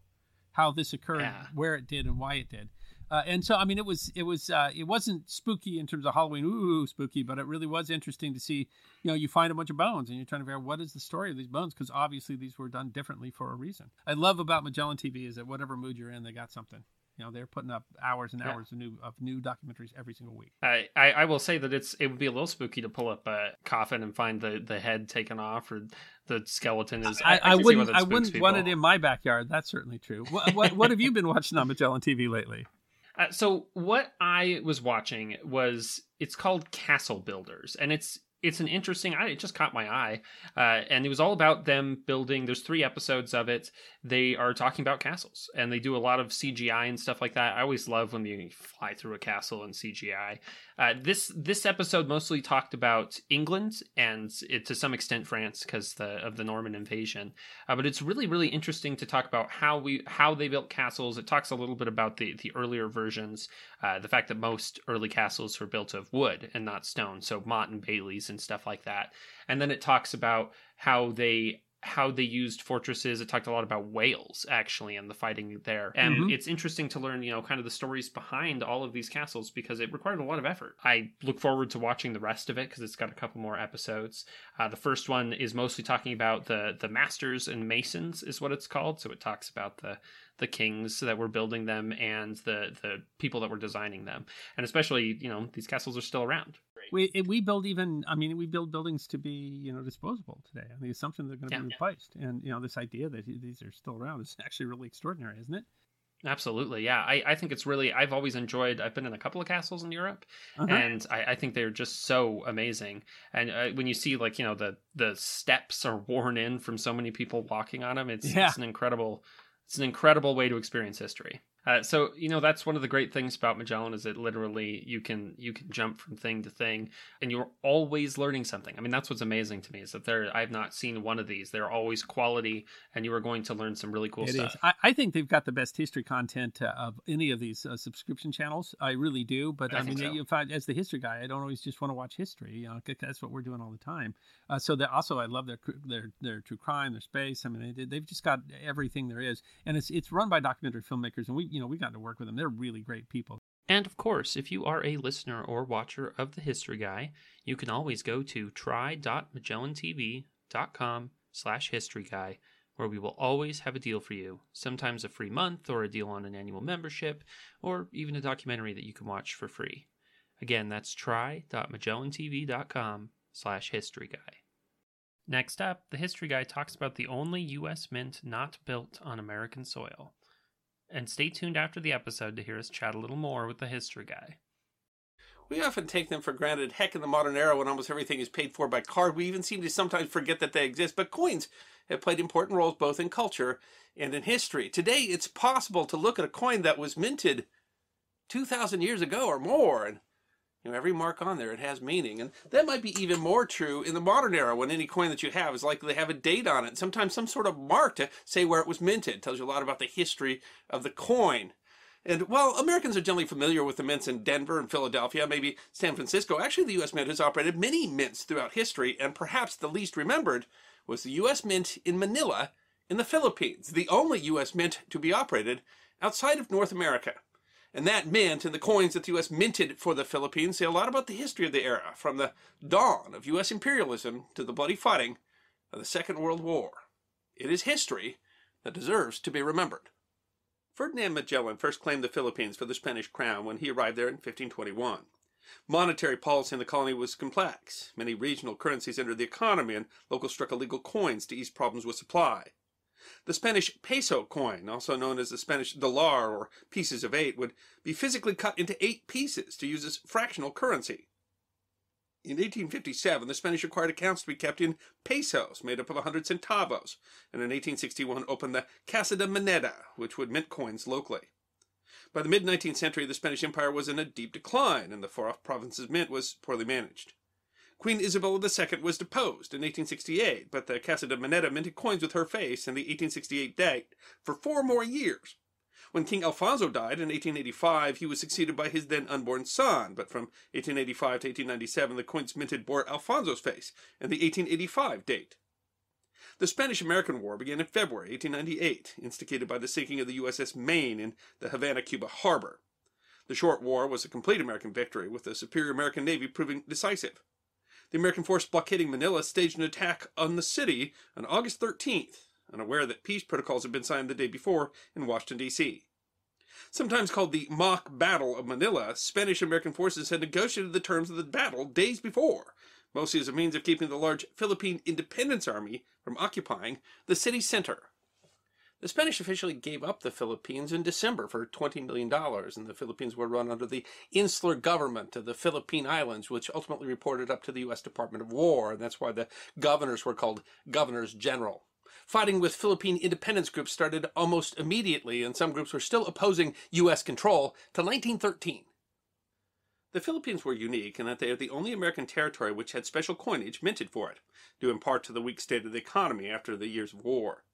[0.52, 1.46] how this occurred, Yeah.
[1.52, 2.68] where it did, and why it did.
[3.10, 6.06] Uh, and so, I mean, it was it was uh, it wasn't spooky in terms
[6.06, 8.68] of Halloween, ooh, spooky, but it really was interesting to see.
[9.02, 10.80] You know, you find a bunch of bones, and you're trying to figure out what
[10.80, 13.90] is the story of these bones, because obviously these were done differently for a reason.
[14.06, 16.84] I love about Magellan TV is that whatever mood you're in, they got something.
[17.16, 18.52] You know, they're putting up hours and Yeah.
[18.52, 20.50] hours of new of new documentaries every single week.
[20.62, 23.08] I, I, I will say that it's it would be a little spooky to pull
[23.08, 25.82] up a coffin and find the, the head taken off or
[26.26, 27.22] the skeleton is.
[27.24, 29.48] I, I, why wouldn't I wouldn't want it in my backyard.
[29.48, 30.24] That's certainly true.
[30.24, 32.66] What what, what have you been watching on Magellan TV lately?
[33.18, 38.68] Uh, so what I was watching was it's called Castle Builders, and it's it's an
[38.68, 39.14] interesting.
[39.18, 40.20] It just caught my eye,
[40.56, 42.44] uh, and it was all about them building.
[42.44, 43.70] There's three episodes of it.
[44.04, 47.32] They are talking about castles, and they do a lot of CGI and stuff like
[47.34, 47.56] that.
[47.56, 50.40] I always love when you fly through a castle in CGI.
[50.76, 55.94] Uh, this this episode mostly talked about England and it, to some extent France because
[56.00, 57.32] of the Norman invasion.
[57.68, 61.16] Uh, but it's really really interesting to talk about how we how they built castles.
[61.16, 63.48] It talks a little bit about the the earlier versions,
[63.82, 67.42] uh, the fact that most early castles were built of wood and not stone, so
[67.46, 69.12] Motte and Bailey's and stuff like that.
[69.48, 73.20] And then it talks about how they how they used fortresses.
[73.20, 75.92] It talked a lot about Wales actually and the fighting there.
[75.94, 76.28] And Mhm.
[76.28, 79.50] it's interesting to learn, you know, kind of the stories behind all of these castles
[79.50, 80.76] because it required a lot of effort.
[80.82, 83.58] I look forward to watching the rest of it because it's got a couple more
[83.58, 84.24] episodes.
[84.58, 88.50] Uh, the first one is mostly talking about the the masters and masons is what
[88.52, 88.98] it's called.
[89.00, 89.98] So it talks about the
[90.38, 94.26] the kings that were building them and the the people that were designing them.
[94.56, 96.58] And especially, you know, these castles are still around.
[96.94, 98.04] We we build even.
[98.06, 101.36] I mean, we build buildings to be you know disposable today on the assumption they're
[101.36, 101.62] going to Yeah.
[101.62, 102.14] be replaced.
[102.14, 105.54] And you know, this idea that these are still around is actually really extraordinary, isn't
[105.54, 105.64] it?
[106.26, 107.00] Absolutely, yeah.
[107.00, 107.92] I, I think it's really.
[107.92, 108.80] I've always enjoyed.
[108.80, 110.24] I've been in a couple of castles in Europe,
[110.58, 110.74] Uh-huh.
[110.74, 113.02] and I, I think they're just so amazing.
[113.34, 116.78] And uh, when you see like you know the the steps are worn in from
[116.78, 118.46] so many people walking on them, it's Yeah.
[118.46, 119.22] it's an incredible.
[119.66, 121.42] It's an incredible way to experience history.
[121.66, 124.82] Uh, so you know that's one of the great things about Magellan is that literally
[124.86, 126.90] you can you can jump from thing to thing,
[127.22, 128.74] and you're always learning something.
[128.76, 131.26] I mean that's what's amazing to me is that there I've not seen one of
[131.26, 131.50] these.
[131.50, 134.34] They're always quality, and you are going to learn some really cool It is.
[134.36, 134.56] stuff.
[134.62, 137.76] I, I think they've got the best history content uh, of any of these uh,
[137.76, 138.74] subscription channels.
[138.80, 139.52] I really do.
[139.52, 140.14] But I I, mean, so.
[140.14, 142.52] if I, as the history guy, I don't always just want to watch history.
[142.52, 144.14] You know, that's what we're doing all the time.
[144.48, 147.46] Uh, so that also, I love their their their true crime, their space.
[147.46, 150.82] I mean, they, they've just got everything there is, and it's it's run by documentary
[150.82, 152.36] filmmakers, and we you know we got to work with them.
[152.36, 153.38] They're really great people.
[153.68, 157.12] And of course, if you are a listener or watcher of The History Guy,
[157.44, 162.38] you can always go to try.magellantv.com slash history guy,
[162.76, 164.40] where we will always have a deal for you.
[164.52, 167.24] Sometimes a free month, or a deal on an annual membership,
[167.62, 169.86] or even a documentary that you can watch for free.
[170.42, 174.18] Again, that's try.magellantv.com slash history guy.
[175.26, 177.88] Next up, the History Guy talks about the only U.S.
[177.90, 180.12] mint not built on American soil.
[180.94, 183.66] And stay tuned after the episode to hear us chat a little more with the
[183.66, 184.36] History Guy.
[185.48, 186.70] We often take them for granted.
[186.70, 189.42] Heck, in the modern era when almost everything is paid for by card, we even
[189.42, 190.94] seem to sometimes forget that they exist.
[190.94, 191.48] But coins
[191.88, 193.58] have played important roles both in culture
[193.96, 194.68] and in history.
[194.68, 197.46] Today, it's possible to look at a coin that was minted
[198.28, 199.98] 2,000 years ago or more, and
[200.64, 202.20] you know, every mark on there, it has meaning.
[202.20, 205.22] And that might be even more true in the modern era when any coin that
[205.22, 206.78] you have is likely to have a date on it.
[206.78, 209.16] Sometimes some sort of mark to say where it was minted.
[209.16, 210.40] It tells you a lot about the history
[210.70, 211.52] of the coin.
[212.06, 215.94] And while Americans are generally familiar with the mints in Denver and Philadelphia, maybe San
[215.94, 216.92] Francisco, actually the U.S.
[216.92, 220.46] Mint has operated many mints throughout history, and perhaps the least remembered
[220.86, 221.44] was the U.S.
[221.44, 222.50] Mint in Manila
[222.90, 224.54] in the Philippines, the only U.S.
[224.54, 225.62] mint to be operated
[226.02, 227.14] outside of North America.
[227.76, 229.32] And that mint and the coins that the U.S.
[229.32, 232.32] minted for the Philippines say a lot about the history of the era, from the
[232.66, 233.50] dawn of U.S.
[233.50, 235.18] imperialism to the bloody fighting
[235.72, 236.70] of the Second World War.
[237.34, 238.18] It is history
[238.62, 239.90] that deserves to be remembered.
[240.72, 244.14] Ferdinand Magellan first claimed the Philippines for the Spanish crown when he arrived there in
[244.14, 245.00] 1521.
[245.66, 247.92] Monetary policy in the colony was complex.
[247.96, 251.96] Many regional currencies entered the economy, and locals struck illegal coins to ease problems with
[251.96, 252.52] supply.
[253.26, 257.52] The Spanish peso coin, also known as the Spanish dollar or pieces of eight, would
[257.82, 261.08] be physically cut into eight pieces to use as fractional currency.
[262.24, 266.24] In 1857, the Spanish required accounts to be kept in pesos, made up of 100
[266.24, 266.96] centavos,
[267.32, 271.28] and in 1861 opened the Casa de Moneda, which would mint coins locally.
[272.14, 275.08] By the mid 19th century, the Spanish Empire was in a deep decline, and the
[275.08, 277.12] far off province's mint was poorly managed.
[277.84, 282.12] Queen Isabella II was deposed in 1868, but the Casa de Moneda minted coins with
[282.12, 285.36] her face in the 1868 date for four more years.
[285.92, 290.08] When King Alfonso died in 1885, he was succeeded by his then unborn son, but
[290.08, 295.36] from 1885 to 1897, the coins minted bore Alfonso's face in the 1885 date.
[296.38, 300.56] The Spanish American War began in February 1898, instigated by the sinking of the USS
[300.56, 302.60] Maine in the Havana, Cuba harbor.
[303.28, 307.20] The short war was a complete American victory, with the superior American Navy proving decisive
[307.94, 312.86] the American force blockading Manila staged an attack on the city on August 13th, unaware
[312.86, 315.80] that peace protocols had been signed the day before in Washington, D.C.
[316.72, 321.14] Sometimes called the mock battle of Manila, Spanish American forces had negotiated the terms of
[321.14, 322.54] the battle days before,
[322.96, 327.40] mostly as a means of keeping the large Philippine Independence Army from occupying the city
[327.40, 327.78] center.
[328.84, 333.16] The Spanish officially gave up the Philippines in December for $20 million, and the Philippines
[333.16, 333.82] were run under the
[334.12, 337.80] insular government of the Philippine Islands, which ultimately reported up to the U.S.
[337.80, 339.26] Department of War, and that's why the
[339.58, 341.62] governors were called governors general.
[342.06, 347.02] Fighting with Philippine independence groups started almost immediately, and some groups were still opposing U.S.
[347.02, 348.64] control till 1913.
[349.94, 353.14] The Philippines were unique in that they are the only American territory which had special
[353.14, 354.20] coinage minted for it,
[354.60, 357.44] due in part to the weak state of the economy after the years of war.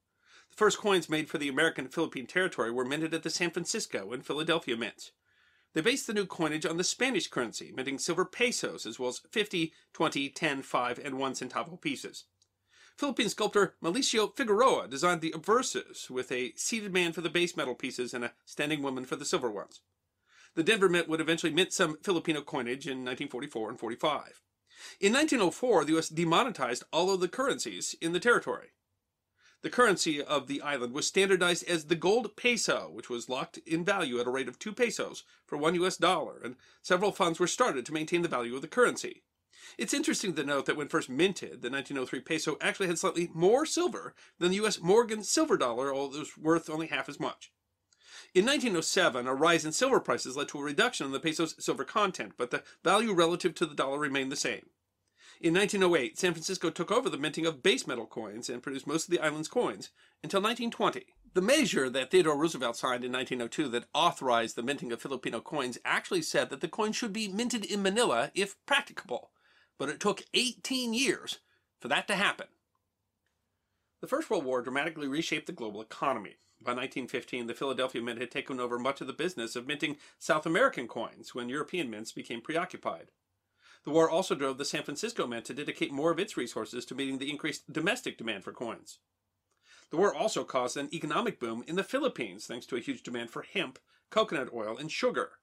[0.50, 4.12] The first coins made for the American Philippine territory were minted at the San Francisco
[4.12, 5.12] and Philadelphia mints.
[5.72, 9.20] They based the new coinage on the Spanish currency, minting silver pesos as well as
[9.30, 12.24] 50, 20, 10, 5, and 1 centavo pieces.
[12.96, 17.74] Philippine sculptor Melecio Figueroa designed the obverses with a seated man for the base metal
[17.74, 19.80] pieces and a standing woman for the silver ones.
[20.54, 24.42] The Denver Mint would eventually mint some Filipino coinage in 1944 and 45.
[25.00, 26.08] In 1904, the U.S.
[26.08, 28.72] demonetized all of the currencies in the territory.
[29.62, 33.84] The currency of the island was standardized as the gold peso, which was locked in
[33.84, 37.46] value at a rate of 2 pesos for 1 US dollar, and several funds were
[37.46, 39.22] started to maintain the value of the currency.
[39.76, 43.66] It's interesting to note that when first minted, the 1903 peso actually had slightly more
[43.66, 47.52] silver than the US Morgan silver dollar, although it was worth only half as much.
[48.34, 51.84] In 1907, a rise in silver prices led to a reduction in the peso's silver
[51.84, 54.70] content, but the value relative to the dollar remained the same.
[55.40, 59.08] In 1908, San Francisco took over the minting of base metal coins and produced most
[59.08, 59.88] of the island's coins
[60.22, 61.06] until 1920.
[61.32, 65.78] The measure that Theodore Roosevelt signed in 1902 that authorized the minting of Filipino coins
[65.82, 69.30] actually said that the coin should be minted in Manila if practicable,
[69.78, 71.38] but it took 18 years
[71.80, 72.48] for that to happen.
[74.02, 76.36] The First World War dramatically reshaped the global economy.
[76.62, 80.44] By 1915, the Philadelphia Mint had taken over much of the business of minting South
[80.44, 83.10] American coins when European mints became preoccupied.
[83.84, 86.94] The war also drove the San Francisco Mint to dedicate more of its resources to
[86.94, 88.98] meeting the increased domestic demand for coins.
[89.90, 93.30] The war also caused an economic boom in the Philippines thanks to a huge demand
[93.30, 93.78] for hemp,
[94.10, 95.38] coconut oil, and sugar.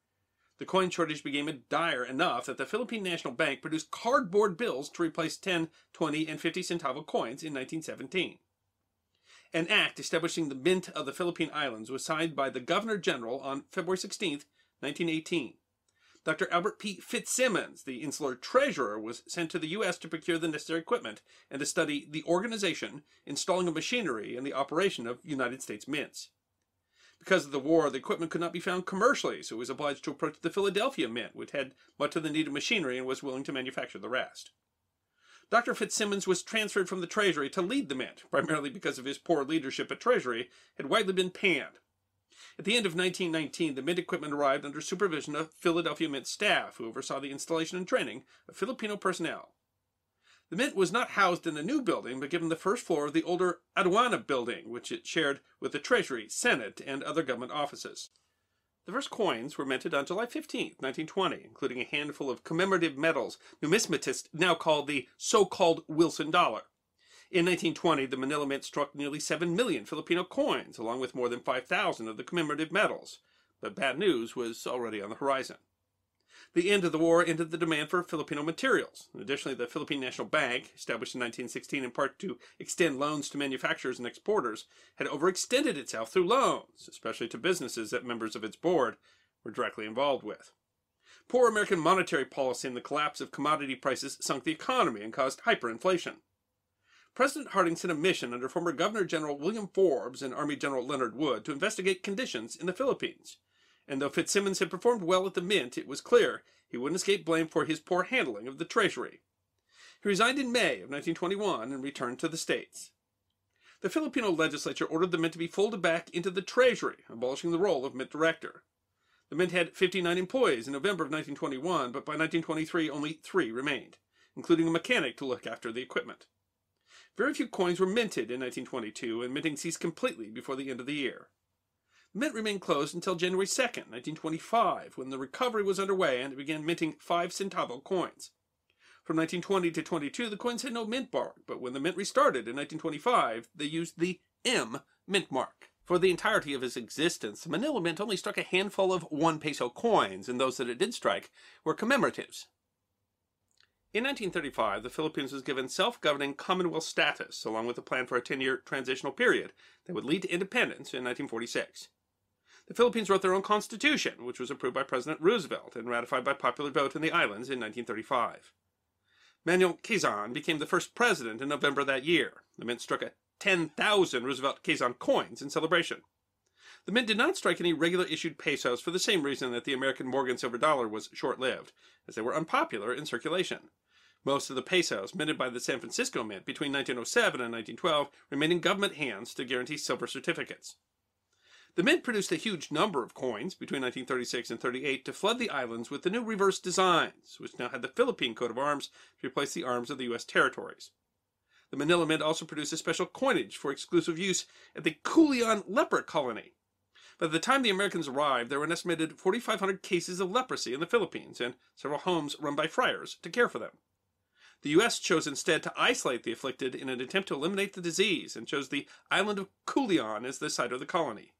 [0.59, 5.03] The coin shortage became dire enough that the Philippine National Bank produced cardboard bills to
[5.03, 8.39] replace 10, 20, and 50 centavo coins in 1917.
[9.53, 13.39] An act establishing the Mint of the Philippine Islands was signed by the Governor General
[13.39, 14.31] on February 16,
[14.79, 15.53] 1918.
[16.27, 16.51] Dr.
[16.51, 16.95] Albert P.
[16.95, 19.97] Fitzsimmons, the insular treasurer, was sent to the U.S.
[19.99, 24.51] to procure the necessary equipment and to study the organization, installing of machinery, and the
[24.51, 26.31] operation of United States mints.
[27.17, 30.03] Because of the war, the equipment could not be found commercially, so he was obliged
[30.03, 33.45] to approach the Philadelphia Mint, which had much of the needed machinery and was willing
[33.45, 34.51] to manufacture the rest.
[35.49, 35.73] Dr.
[35.73, 39.45] Fitzsimmons was transferred from the Treasury to lead the Mint, primarily because of his poor
[39.45, 41.79] leadership at Treasury had widely been panned.
[42.59, 46.77] At the end of 1919, the Mint equipment arrived under supervision of Philadelphia Mint staff,
[46.77, 49.53] who oversaw the installation and training of Filipino personnel.
[50.49, 53.13] The Mint was not housed in the new building, but given the first floor of
[53.13, 58.09] the older Aduana building, which it shared with the Treasury, Senate, and other government offices.
[58.87, 63.37] The first coins were minted on July 15, 1920, including a handful of commemorative medals
[63.61, 66.61] numismatists now call the so-called Wilson dollar.
[67.29, 71.41] In 1920, the Manila Mint struck nearly 7 million Filipino coins, along with more than
[71.41, 73.19] 5,000 of the commemorative medals.
[73.61, 75.57] But bad news was already on the horizon.
[76.53, 79.09] The end of the war ended the demand for Filipino materials.
[79.19, 83.97] Additionally, the Philippine National Bank, established in 1916 in part to extend loans to manufacturers
[83.97, 84.65] and exporters,
[84.95, 88.95] had overextended itself through loans, especially to businesses that members of its board
[89.43, 90.53] were directly involved with.
[91.27, 95.41] Poor American monetary policy and the collapse of commodity prices sunk the economy and caused
[95.41, 96.15] hyperinflation.
[97.17, 101.15] President Harding sent a mission under former Governor General William Forbes and Army General Leonard
[101.15, 103.37] Wood to investigate conditions in the Philippines
[103.87, 107.25] and though Fitzsimmons had performed well at the Mint, it was clear he wouldn't escape
[107.25, 109.21] blame for his poor handling of the Treasury.
[110.03, 112.91] He resigned in May of 1921 and returned to the States.
[113.81, 117.59] The Filipino legislature ordered the Mint to be folded back into the Treasury, abolishing the
[117.59, 118.63] role of Mint Director.
[119.29, 123.97] The Mint had 59 employees in November of 1921, but by 1923 only three remained,
[124.35, 126.25] including a mechanic to look after the equipment.
[127.17, 130.85] Very few coins were minted in 1922, and minting ceased completely before the end of
[130.85, 131.29] the year.
[132.13, 136.37] The mint remained closed until January 2, 1925, when the recovery was underway and it
[136.37, 138.31] began minting 5 centavo coins.
[139.03, 142.47] From 1920 to 22, the coins had no mint mark, but when the mint restarted
[142.47, 145.69] in 1925, they used the M mint mark.
[145.85, 149.39] For the entirety of its existence, the Manila Mint only struck a handful of one
[149.39, 151.31] peso coins, and those that it did strike
[151.63, 152.47] were commemoratives.
[153.93, 158.21] In 1935, the Philippines was given self-governing Commonwealth status, along with a plan for a
[158.21, 159.53] 10-year transitional period
[159.85, 161.87] that would lead to independence in 1946.
[162.67, 166.33] The Philippines wrote their own constitution, which was approved by President Roosevelt and ratified by
[166.33, 168.51] popular vote in the islands in 1935.
[169.45, 172.43] Manuel Quezon became the first president in November that year.
[172.57, 176.01] The mint struck a 10,000 Roosevelt Quezon coins in celebration.
[176.87, 179.73] The mint did not strike any regular issued pesos for the same reason that the
[179.73, 181.73] American Morgan silver dollar was short-lived,
[182.07, 183.59] as they were unpopular in circulation.
[184.23, 188.53] Most of the pesos minted by the San Francisco Mint between 1907 and 1912 remained
[188.53, 190.77] in government hands to guarantee silver certificates.
[191.75, 195.49] The Mint produced a huge number of coins between 1936 and 38 to flood the
[195.49, 199.27] islands with the new reverse designs, which now had the Philippine coat of arms to
[199.27, 200.23] replace the arms of the U.S.
[200.23, 200.91] territories.
[201.69, 206.01] The Manila Mint also produced a special coinage for exclusive use at the Culion leper
[206.01, 206.53] colony.
[207.19, 210.79] By the time the Americans arrived, there were an estimated 4,500 cases of leprosy in
[210.79, 213.79] the Philippines and several homes run by friars to care for them.
[214.61, 214.99] The U.S.
[214.99, 218.69] chose instead to isolate the afflicted in an attempt to eliminate the disease and chose
[218.69, 221.31] the island of Culion as the site of the colony.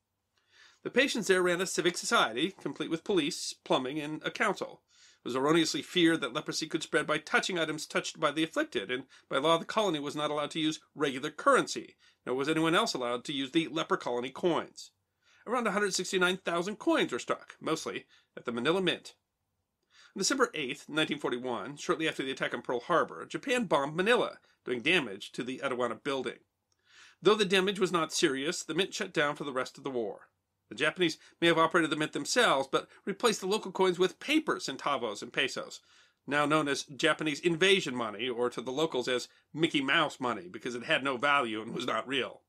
[0.82, 4.82] The patients there ran a civic society, complete with police, plumbing, and a council.
[5.23, 8.89] It was erroneously feared that leprosy could spread by touching items touched by the afflicted,
[8.89, 12.73] and by law the colony was not allowed to use regular currency, nor was anyone
[12.73, 14.91] else allowed to use the leper colony coins.
[15.47, 19.15] Around 169,000 coins were struck, mostly at the Manila Mint.
[20.13, 24.81] On December 8, 1941, shortly after the attack on Pearl Harbor, Japan bombed Manila, doing
[24.81, 26.39] damage to the Aduana building.
[27.21, 29.89] Though the damage was not serious, the mint shut down for the rest of the
[29.89, 30.27] war.
[30.67, 34.57] The Japanese may have operated the mint themselves, but replaced the local coins with paper
[34.57, 35.79] centavos and pesos,
[36.27, 40.75] now known as Japanese invasion money, or to the locals as Mickey Mouse money, because
[40.75, 42.41] it had no value and was not real.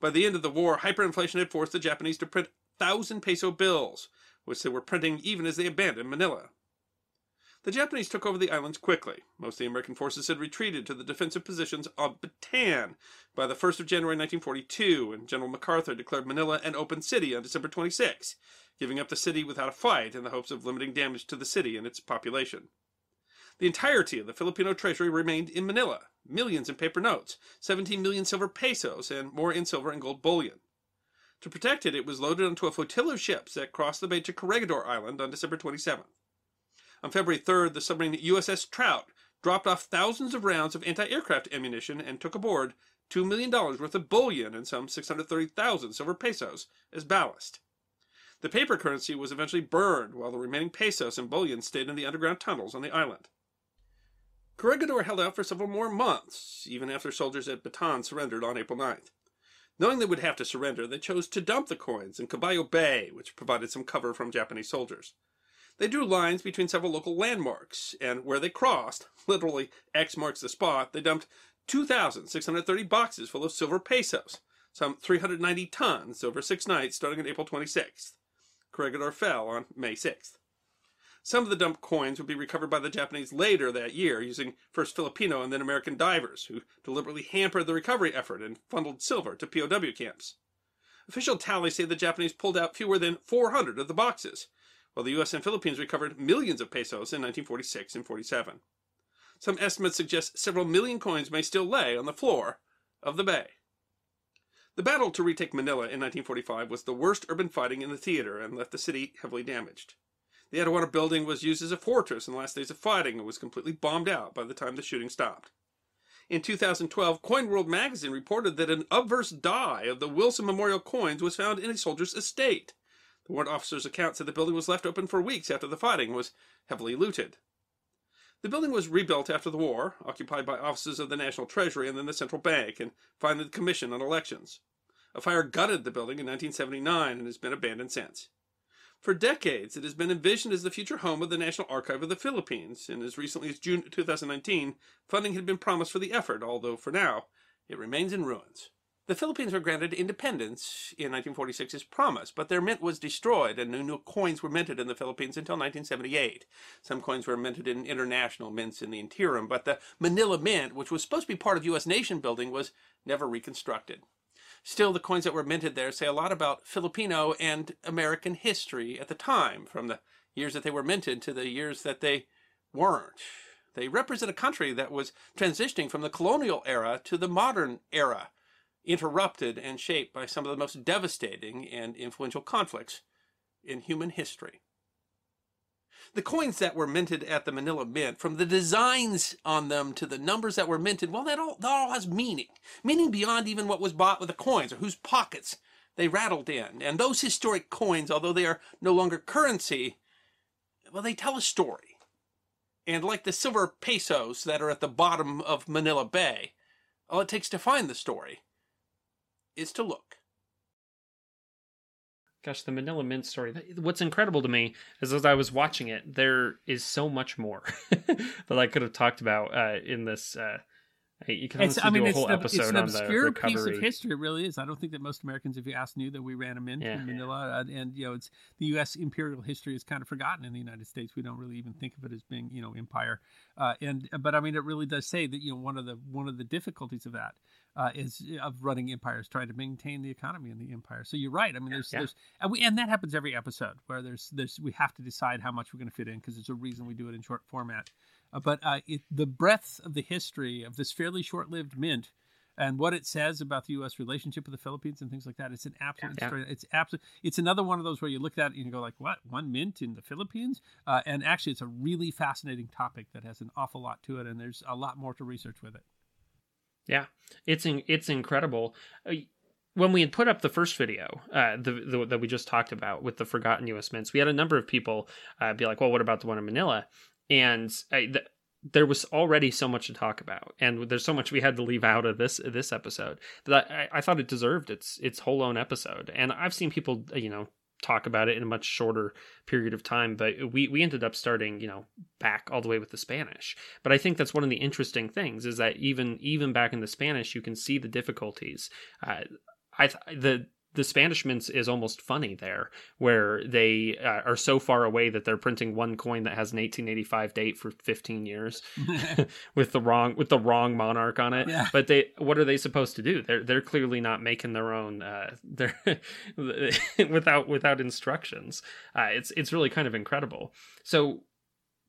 [0.00, 2.48] By the end of the war, hyperinflation had forced the Japanese to print
[2.78, 4.08] thousand peso bills,
[4.44, 6.50] which they were printing even as they abandoned Manila.
[7.64, 9.24] The Japanese took over the islands quickly.
[9.36, 12.94] Most of the American forces had retreated to the defensive positions of Bataan
[13.34, 17.42] by the 1st of January 1942, and General MacArthur declared Manila an open city on
[17.42, 18.36] December 26,
[18.78, 21.44] giving up the city without a fight in the hopes of limiting damage to the
[21.44, 22.68] city and its population.
[23.58, 28.24] The entirety of the Filipino treasury remained in Manila, millions in paper notes, 17 million
[28.24, 30.60] silver pesos, and more in silver and gold bullion.
[31.40, 34.20] To protect it, it was loaded onto a flotilla of ships that crossed the bay
[34.20, 36.04] to Corregidor Island on December 27th.
[37.02, 39.10] On February 3rd, the submarine USS Trout
[39.42, 42.74] dropped off thousands of rounds of anti-aircraft ammunition and took aboard
[43.10, 47.58] $2 million worth of bullion and some 630,000 silver pesos as ballast.
[48.40, 52.06] The paper currency was eventually burned, while the remaining pesos and bullion stayed in the
[52.06, 53.28] underground tunnels on the island.
[54.58, 58.76] Corregidor held out for several more months, even after soldiers at Bataan surrendered on April
[58.76, 59.12] 9th.
[59.78, 63.10] Knowing they would have to surrender, they chose to dump the coins in Caballo Bay,
[63.12, 65.14] which provided some cover from Japanese soldiers.
[65.78, 70.48] They drew lines between several local landmarks, and where they crossed, literally X marks the
[70.48, 71.28] spot, they dumped
[71.68, 74.38] 2,630 boxes full of silver pesos,
[74.72, 78.14] some 390 tons over six nights starting on April 26th.
[78.72, 80.37] Corregidor fell on May 6th.
[81.22, 84.54] Some of the dumped coins would be recovered by the Japanese later that year using
[84.72, 89.34] first Filipino and then American divers, who deliberately hampered the recovery effort and funneled silver
[89.34, 90.36] to POW camps.
[91.08, 94.48] Official tallies say the Japanese pulled out fewer than 400 of the boxes,
[94.94, 98.60] while the US and Philippines recovered millions of pesos in 1946 and 47.
[99.38, 102.58] Some estimates suggest several million coins may still lay on the floor
[103.02, 103.50] of the bay.
[104.74, 108.38] The battle to retake Manila in 1945 was the worst urban fighting in the theater
[108.40, 109.94] and left the city heavily damaged.
[110.50, 113.26] The Aduana building was used as a fortress in the last days of fighting and
[113.26, 115.50] was completely bombed out by the time the shooting stopped.
[116.30, 121.22] In 2012, Coin World magazine reported that an obverse die of the Wilson Memorial coins
[121.22, 122.74] was found in a soldier's estate.
[123.26, 126.14] The warrant officer's account said the building was left open for weeks after the fighting
[126.14, 126.32] was
[126.66, 127.36] heavily looted.
[128.42, 131.98] The building was rebuilt after the war, occupied by offices of the National Treasury and
[131.98, 134.60] then the Central Bank, and finally the Commission on Elections.
[135.14, 138.28] A fire gutted the building in 1979 and has been abandoned since.
[139.00, 142.08] For decades, it has been envisioned as the future home of the National Archive of
[142.08, 144.74] the Philippines, and as recently as June 2019,
[145.08, 147.26] funding had been promised for the effort, although for now,
[147.68, 148.70] it remains in ruins.
[149.06, 153.70] The Philippines were granted independence in 1946 as promised, but their mint was destroyed and
[153.70, 156.44] no new coins were minted in the Philippines until 1978.
[156.82, 160.90] Some coins were minted in international mints in the interim, but the Manila Mint, which
[160.90, 161.86] was supposed to be part of U.S.
[161.86, 162.72] nation building, was
[163.06, 164.02] never reconstructed.
[164.62, 169.00] Still, the coins that were minted there say a lot about Filipino and American history
[169.00, 170.00] at the time, from the
[170.34, 172.26] years that they were minted to the years that they
[172.72, 173.20] weren't.
[173.74, 178.30] They represent a country that was transitioning from the colonial era to the modern era,
[178.84, 183.02] interrupted and shaped by some of the most devastating and influential conflicts
[183.64, 184.60] in human history.
[186.14, 190.06] The coins that were minted at the Manila Mint, from the designs on them to
[190.06, 192.48] the numbers that were minted, well, that all, that all has meaning.
[192.82, 195.56] Meaning beyond even what was bought with the coins or whose pockets
[195.96, 196.80] they rattled in.
[196.82, 199.96] And those historic coins, although they are no longer currency,
[200.92, 201.96] well, they tell a story.
[202.86, 206.52] And like the silver pesos that are at the bottom of Manila Bay,
[207.10, 208.40] all it takes to find the story
[209.56, 210.17] is to look
[212.44, 213.54] gosh, the Manila Mint story.
[213.76, 217.62] What's incredible to me is as I was watching it, there is so much more
[217.90, 220.36] that I could have talked about uh, in this.
[220.36, 220.58] Uh,
[221.26, 223.18] you can honestly I mean, do a whole the, episode it's an obscure on the
[223.30, 223.54] recovery.
[223.54, 224.10] piece of history.
[224.12, 224.56] It really is.
[224.56, 226.82] I don't think that most Americans, if you ask, knew that we ran a mint
[226.82, 226.94] yeah.
[226.94, 227.58] in Manila.
[227.58, 228.94] And, and, you know, it's the U.S.
[228.94, 231.16] imperial history is kind of forgotten in the United States.
[231.16, 233.20] We don't really even think of it as being, you know, empire.
[233.56, 235.98] Uh, and but I mean, it really does say that you know one of the
[236.10, 237.34] one of the difficulties of that
[237.78, 241.04] uh, is of running empires, trying to maintain the economy in the empire.
[241.04, 241.54] So you're right.
[241.54, 242.00] I mean, there's, yeah.
[242.00, 245.40] there's, and, we, and that happens every episode where there's, there's, we have to decide
[245.40, 247.22] how much we're going to fit in because there's a reason we do it in
[247.22, 247.88] short format.
[248.32, 252.10] Uh, but uh, it, the breadth of the history of this fairly short-lived mint
[252.58, 254.00] and what it says about the U.S.
[254.00, 255.52] relationship with the Philippines and things like that.
[255.52, 256.18] It's an absolute.
[256.20, 256.52] Yeah.
[256.52, 257.02] It's absolute.
[257.22, 259.18] It's another one of those where you look at it and you go like, "What?
[259.30, 263.40] One mint in the Philippines?" Uh, and actually, it's a really fascinating topic that has
[263.40, 265.82] an awful lot to it, and there's a lot more to research with it.
[266.88, 267.06] Yeah,
[267.46, 268.74] it's in, it's incredible.
[269.08, 269.12] Uh,
[269.74, 272.72] when we had put up the first video uh, the, the, that we just talked
[272.72, 273.92] about with the forgotten U.S.
[273.92, 275.08] mints, we had a number of people
[275.40, 276.86] uh, be like, "Well, what about the one in Manila?"
[277.30, 278.22] And I, the,
[278.64, 281.62] there was already so much to talk about, and there's so much we had to
[281.62, 285.42] leave out of this this episode that I, I thought it deserved its its whole
[285.42, 286.10] own episode.
[286.14, 287.48] And I've seen people, you know,
[287.82, 289.14] talk about it in a much shorter
[289.46, 291.84] period of time but we we ended up starting you know
[292.18, 293.56] back all the way with the spanish.
[293.82, 296.80] But i think that's one of the interesting things is that even even back in
[296.80, 298.70] the spanish you can see the difficulties.
[299.06, 299.22] Uh,
[299.78, 300.46] i the
[300.78, 305.24] the Spanish mints is almost funny there, where they uh, are so far away that
[305.24, 308.62] they're printing one coin that has an 1885 date for 15 years
[309.56, 311.48] with the wrong with the wrong monarch on it.
[311.48, 311.66] Yeah.
[311.72, 313.22] But they, what are they supposed to do?
[313.22, 315.02] They're they're clearly not making their own.
[315.02, 315.74] Uh, they're
[316.96, 318.62] without without instructions.
[318.94, 320.52] Uh, it's it's really kind of incredible.
[320.84, 321.24] So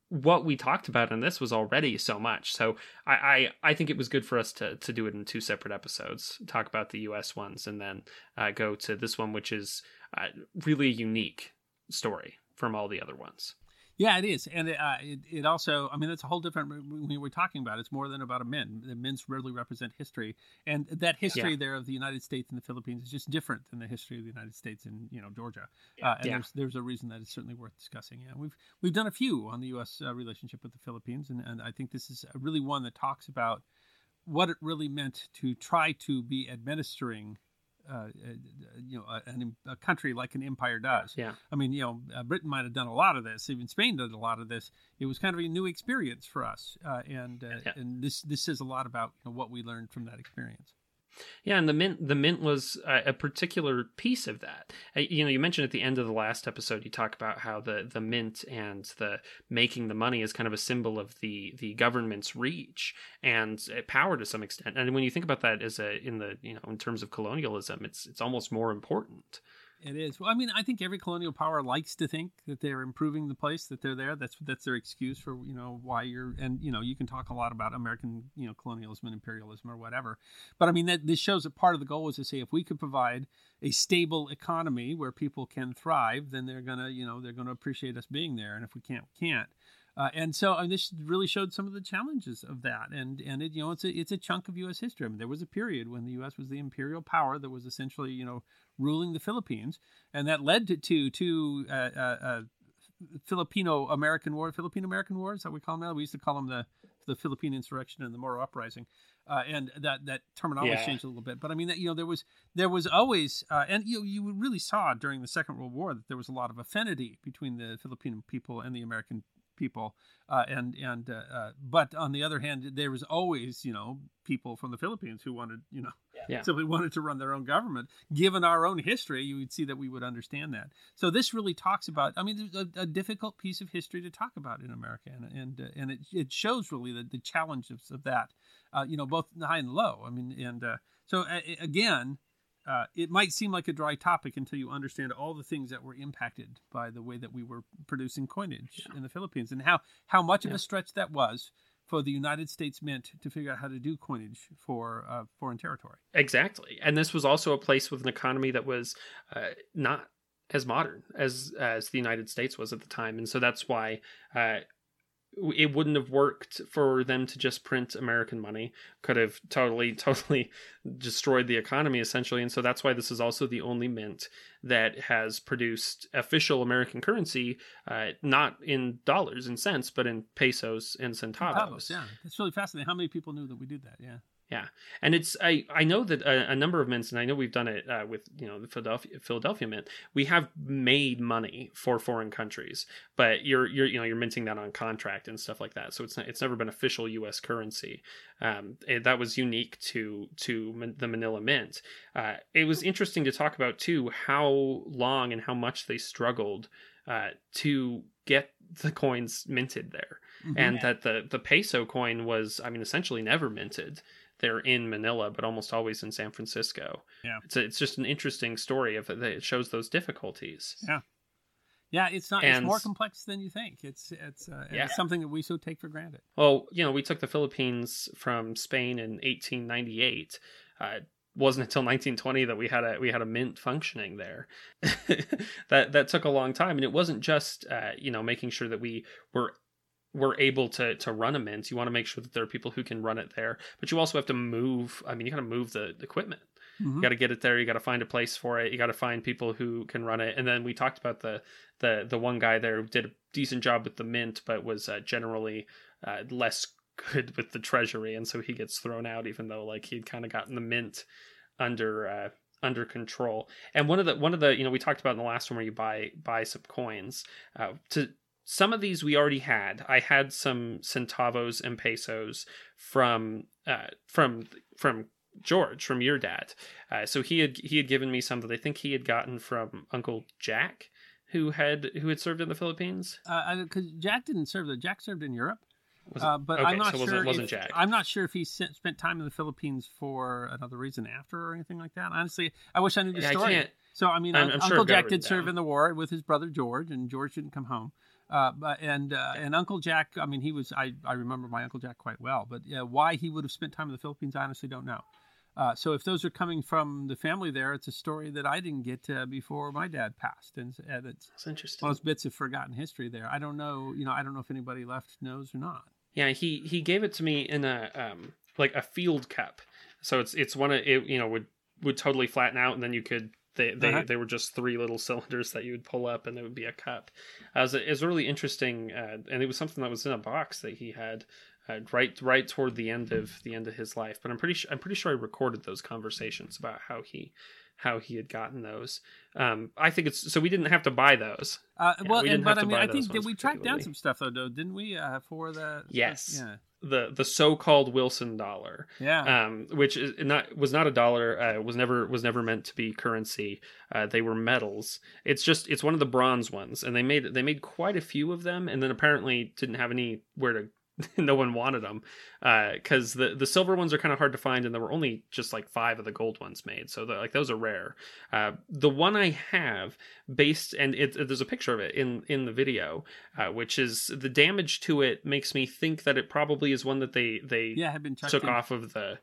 [0.09, 2.53] what we talked about in this was already so much.
[2.53, 5.23] So I, I, I, think it was good for us to, to do it in
[5.23, 8.01] two separate episodes, talk about the US ones, and then
[8.35, 9.83] uh, go to this one, which is
[10.17, 10.27] uh,
[10.65, 11.53] really unique
[11.91, 13.55] story from all the other ones.
[13.99, 15.89] Yeah, it is, and it, uh, it, it also.
[15.91, 16.69] I mean, it's a whole different.
[16.69, 18.87] When we're talking about, it's more than about a mint.
[18.87, 21.57] The mints rarely represent history, and that history yeah.
[21.59, 24.23] there of the United States and the Philippines is just different than the history of
[24.23, 25.67] the United States and you know Georgia.
[26.01, 26.31] Uh, and yeah.
[26.31, 28.21] there's there's a reason that it's certainly worth discussing.
[28.21, 30.01] Yeah, we've we've done a few on the U.S.
[30.01, 33.27] Uh, relationship with the Philippines, and, and I think this is really one that talks
[33.27, 33.63] about
[34.23, 37.37] what it really meant to try to be administering
[37.91, 38.07] uh,
[38.87, 41.13] you know a, a, country like an empire does.
[41.15, 41.33] Yeah.
[41.51, 43.49] I mean, you know, uh, Britain might have done a lot of this.
[43.49, 44.71] Even Spain did a lot of this.
[44.99, 47.71] It was kind of a new experience for us, uh, and uh, yeah.
[47.75, 50.73] and this this says a lot about you know, what we learned from that experience.
[51.43, 54.71] Yeah, and the mint the mint was a, a, particular piece of that.
[54.95, 57.39] Uh, you know, you mentioned at the end of the last episode, you talk about
[57.39, 59.17] how the the mint and the
[59.49, 64.17] making the money is kind of a symbol of the the government's reach and power
[64.17, 64.77] to some extent.
[64.77, 67.11] And when you think about that as a in the you know in terms of
[67.11, 69.41] colonialism, it's it's almost more important.
[69.81, 70.19] It is.
[70.19, 73.35] Well, I mean, I think every colonial power likes to think that they're improving the
[73.35, 74.13] place, that they're there.
[74.17, 77.29] That's that's their excuse for you know why you're and you know you can talk
[77.29, 80.17] a lot about American you know colonialism and imperialism or whatever,
[80.57, 82.51] but I mean that this shows that part of the goal is to say if
[82.51, 83.25] we could provide
[83.61, 87.95] a stable economy where people can thrive, then they're gonna you know they're gonna appreciate
[87.95, 89.47] us being there, and if we can't, can't.
[89.99, 92.87] Uh, and so and this really showed some of the challenges of that.
[92.93, 94.79] And and it you know it's a it's a chunk of U.S.
[94.79, 95.05] history.
[95.05, 96.37] I mean, there was a period when the U.S.
[96.37, 98.41] was the imperial power that was essentially you know
[98.77, 99.77] ruling the Philippines,
[100.13, 102.41] and that led to to, to uh, uh, uh
[103.25, 105.93] Filipino American War, Filipino American Wars that we call them now.
[105.93, 106.65] We used to call them the
[107.05, 108.85] the Philippine Insurrection and the Moro Uprising,
[109.27, 110.85] uh, and that that terminology yeah.
[110.85, 111.41] changed a little bit.
[111.41, 112.23] But I mean, that, you know, there was
[112.55, 116.07] there was always, uh, and you you really saw during the Second World War that
[116.07, 119.23] there was a lot of affinity between the Filipino people and the American
[119.59, 119.93] people
[120.29, 123.99] uh, and and uh, uh, but on the other hand there was always you know
[124.23, 125.91] people from the philippines who wanted you know
[126.27, 126.41] yeah.
[126.41, 127.89] simply wanted to run their own government.
[128.13, 130.67] Given our own history you would see that we would understand that.
[130.95, 134.09] So this really talks about i mean there's a, a difficult piece of history to
[134.09, 137.91] talk about in america and and, uh, and it, it shows really the, the challenges
[137.91, 138.29] of that
[138.73, 140.03] uh, you know both high and low.
[140.05, 141.25] I mean and uh, so
[141.59, 142.17] again
[142.67, 145.83] uh, it might seem like a dry topic until you understand all the things that
[145.83, 148.97] were impacted by the way that we were producing coinage yeah.
[148.97, 150.51] in the Philippines and how, how much yeah.
[150.51, 151.51] of a stretch that was
[151.85, 155.57] for the United States Mint to figure out how to do coinage for uh, foreign
[155.57, 155.97] territory.
[156.13, 156.79] Exactly.
[156.83, 158.95] And this was also a place with an economy that was
[159.35, 160.07] uh, not
[160.51, 163.17] as modern as as the United States was at the time.
[163.17, 164.01] And so that's why
[164.35, 164.59] uh,
[165.55, 168.73] it wouldn't have worked for them to just print American money.
[169.01, 170.51] Could have totally, totally
[170.97, 172.41] destroyed the economy essentially.
[172.41, 174.27] And so that's why this is also the only mint
[174.63, 177.57] that has produced official American currency,
[177.87, 181.55] uh, not in dollars and cents, but in pesos and centavos.
[181.55, 181.89] centavos.
[181.89, 182.87] Yeah, it's really fascinating.
[182.87, 183.97] How many people knew that we did that?
[183.99, 184.17] Yeah.
[184.51, 184.65] Yeah,
[185.03, 187.51] and it's I I know that a, a, number of mints, and I know we've
[187.51, 189.87] done it uh, with you know the Philadelphia Philadelphia mint.
[190.15, 194.57] We have made money for foreign countries, but you're you're you know you're minting that
[194.57, 195.93] on contract and stuff like that.
[195.93, 197.39] So it's not, it's never been official U.S.
[197.39, 198.01] currency.
[198.41, 201.83] Um, it, that was unique to to the Manila Mint.
[202.15, 206.69] Uh, it was interesting to talk about too how long and how much they struggled
[207.07, 208.49] uh, to get
[208.81, 210.57] the coins minted there, mm-hmm.
[210.57, 214.01] and that the the peso coin was I mean essentially never minted
[214.39, 217.01] there in Manila, but almost always in San Francisco.
[217.23, 219.21] Yeah, it's a, it's just an interesting story of it.
[219.21, 220.75] It shows those difficulties.
[220.87, 220.99] Yeah,
[221.91, 222.43] yeah, it's not.
[222.43, 223.79] And, it's more complex than you think.
[223.83, 224.85] It's it's, uh, yeah.
[224.85, 226.21] it's something that we so take for granted.
[226.37, 230.39] Well, you know, we took the Philippines from Spain in 1898.
[230.79, 230.99] Uh,
[231.35, 234.47] wasn't until 1920 that we had a we had a mint functioning there.
[235.69, 238.67] that that took a long time, and it wasn't just uh, you know making sure
[238.67, 239.53] that we were
[240.13, 242.47] we're able to to run a mint, you want to make sure that there are
[242.47, 243.57] people who can run it there.
[243.79, 245.03] But you also have to move.
[245.07, 246.41] I mean, you got to move the, equipment.
[246.81, 246.95] Mm-hmm.
[246.95, 247.59] You got to get it there.
[247.59, 248.71] You got to find a place for it.
[248.71, 250.35] You got to find people who can run it.
[250.37, 251.41] And then we talked about the
[251.79, 254.89] the the one guy there who did a decent job with the mint, but was
[254.89, 255.67] uh, generally
[256.05, 256.67] uh, less
[257.13, 260.25] good with the treasury, and so he gets thrown out, even though like he'd kind
[260.25, 261.05] of gotten the mint
[261.59, 262.29] under uh,
[262.63, 263.49] under control.
[263.73, 265.49] And one of the one of the you know we talked about in the last
[265.49, 267.23] one where you buy buy some coins
[267.57, 268.09] uh, to
[268.51, 269.85] some of these we already had.
[269.87, 274.45] I had some centavos and pesos from uh, from
[274.75, 275.05] from
[275.39, 276.55] George from your dad.
[276.89, 279.37] Uh, so he had he had given me some that I think he had gotten
[279.37, 280.89] from Uncle Jack,
[281.27, 283.19] who had who had served in the Philippines.
[283.23, 284.75] Because uh, Jack didn't serve there.
[284.77, 285.59] Jack served in Europe.
[286.19, 287.21] Uh, but okay, I'm not so sure.
[287.21, 287.69] It wasn't if, Jack.
[287.75, 291.53] I'm not sure if he spent time in the Philippines for another reason after or
[291.53, 292.11] anything like that.
[292.11, 293.59] Honestly, I wish I knew the yeah, story.
[293.59, 296.09] I so I mean, I'm, I'm Uncle sure Jack did serve in the war with
[296.09, 297.91] his brother George, and George didn't come home.
[298.29, 301.79] Uh, and uh, and Uncle Jack, I mean, he was I, I remember my Uncle
[301.79, 304.43] Jack quite well, but uh, why he would have spent time in the Philippines, I
[304.43, 305.01] honestly don't know.
[305.57, 308.59] Uh, so if those are coming from the family there, it's a story that I
[308.59, 311.87] didn't get uh, before my dad passed, and, and it's That's interesting.
[311.87, 313.27] Those bits of forgotten history there.
[313.29, 315.83] I don't know, you know, I don't know if anybody left knows or not.
[316.13, 319.61] Yeah, he he gave it to me in a um like a field cup,
[320.01, 321.47] so it's it's one of it you know would
[321.81, 324.03] would totally flatten out, and then you could they they, uh-huh.
[324.07, 326.65] they were just three little cylinders that you would pull up, and it would be
[326.65, 327.11] a cup.
[327.55, 330.11] Uh, it, was, it was really interesting, uh, and it was something that was in
[330.11, 331.25] a box that he had
[331.67, 334.19] uh, right right toward the end of the end of his life.
[334.21, 337.33] But I'm pretty sure I'm pretty sure I recorded those conversations about how he
[337.79, 338.99] how he had gotten those.
[339.35, 341.59] Um, I think it's so we didn't have to buy those.
[341.77, 344.19] Uh, well, we and, but I mean, I think did we track down some stuff
[344.19, 344.97] though, though didn't we?
[344.97, 346.55] Uh, for the yes, yeah.
[346.81, 351.61] The the so-called Wilson dollar, yeah, um, which is not was not a dollar, uh,
[351.61, 353.61] was never was never meant to be currency.
[353.93, 354.99] Uh, they were metals.
[355.23, 358.01] It's just it's one of the bronze ones, and they made they made quite a
[358.01, 360.69] few of them, and then apparently didn't have anywhere to
[361.17, 362.01] no one wanted them
[362.41, 364.91] because uh, the the silver ones are kind of hard to find, and there were
[364.91, 367.95] only just like five of the gold ones made, so like those are rare.
[368.31, 369.97] Uh, the one I have,
[370.33, 373.03] based and it, there's a picture of it in in the video,
[373.37, 376.99] uh, which is the damage to it makes me think that it probably is one
[376.99, 378.49] that they they yeah had been took in.
[378.49, 379.19] off of the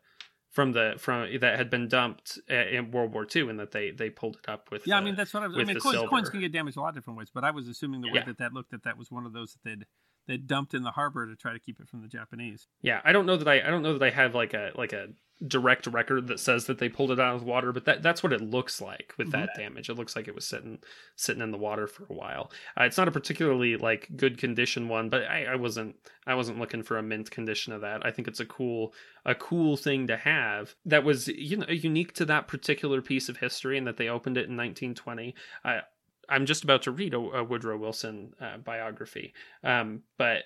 [0.50, 3.90] from the from that had been dumped uh, in World War II, and that they
[3.90, 4.86] they pulled it up with.
[4.86, 5.58] Yeah, the, I mean that's what I was.
[5.58, 7.68] I mean, coins, coins, can get damaged a lot of different ways, but I was
[7.68, 8.24] assuming the way yeah.
[8.24, 9.86] that that looked that that was one of those that they'd
[10.26, 12.66] they dumped in the harbor to try to keep it from the Japanese.
[12.82, 14.92] Yeah, I don't know that I I don't know that I have like a like
[14.92, 15.08] a
[15.46, 18.22] direct record that says that they pulled it out of the water, but that that's
[18.22, 19.60] what it looks like with that mm-hmm.
[19.60, 19.90] damage.
[19.90, 20.78] It looks like it was sitting
[21.14, 22.50] sitting in the water for a while.
[22.78, 25.96] Uh, it's not a particularly like good condition one, but I, I wasn't
[26.26, 28.04] I wasn't looking for a mint condition of that.
[28.04, 32.14] I think it's a cool a cool thing to have that was you know unique
[32.14, 35.34] to that particular piece of history and that they opened it in 1920.
[35.64, 35.80] I
[36.28, 40.44] I'm just about to read a, a Woodrow Wilson uh, biography, um, but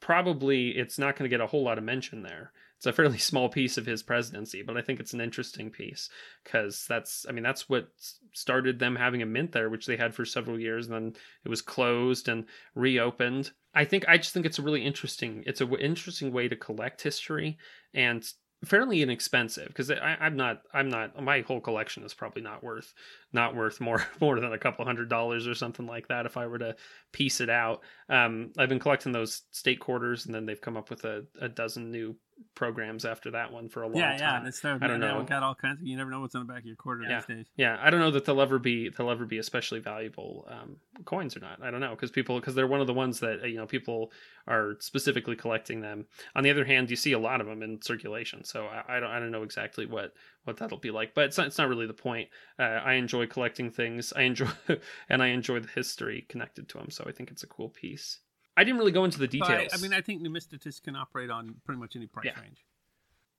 [0.00, 2.52] probably it's not going to get a whole lot of mention there.
[2.76, 6.10] It's a fairly small piece of his presidency, but I think it's an interesting piece
[6.44, 7.88] because that's, I mean, that's what
[8.32, 10.86] started them having a mint there, which they had for several years.
[10.86, 11.12] And then
[11.44, 13.52] it was closed and reopened.
[13.74, 15.44] I think I just think it's a really interesting.
[15.46, 17.56] It's an interesting way to collect history
[17.94, 18.28] and
[18.64, 22.94] fairly inexpensive because I'm not I'm not my whole collection is probably not worth
[23.32, 26.46] not worth more more than a couple hundred dollars or something like that if I
[26.46, 26.76] were to
[27.12, 27.80] piece it out.
[28.08, 31.48] Um, I've been collecting those state quarters and then they've come up with a, a
[31.48, 32.16] dozen new
[32.54, 34.42] programs after that one for a long yeah, time.
[34.42, 35.22] Yeah, it's I don't know.
[35.22, 35.80] Got all kinds.
[35.80, 37.16] Of, you never know what's on the back of your quarter yeah.
[37.16, 37.46] these days.
[37.56, 41.36] Yeah, I don't know that they'll ever be they'll ever be especially valuable um, coins
[41.36, 41.62] or not.
[41.62, 44.12] I don't know because people because they're one of the ones that you know people
[44.46, 46.06] are specifically collecting them.
[46.34, 49.00] On the other hand, you see a lot of them in circulation, so I, I
[49.00, 50.12] don't I don't know exactly what
[50.44, 51.14] what that'll be like.
[51.14, 52.28] But it's not it's not really the point.
[52.58, 54.12] Uh, I enjoy collecting things.
[54.14, 54.48] I enjoy
[55.08, 56.90] and I enjoy the history connected to them.
[56.90, 58.20] So I think it's a cool piece.
[58.56, 59.70] I didn't really go into the details.
[59.72, 62.40] I, I, mean, I think numismatists can operate on pretty much any price yeah.
[62.40, 62.64] range.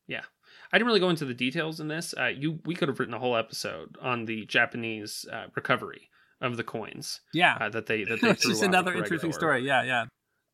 [0.07, 0.21] Yeah,
[0.71, 2.13] I didn't really go into the details in this.
[2.17, 6.09] Uh, you we could have written a whole episode on the Japanese uh, recovery
[6.41, 7.21] of the coins.
[7.33, 9.65] Yeah, uh, that they that they threw just another interesting story.
[9.65, 10.05] Yeah, yeah.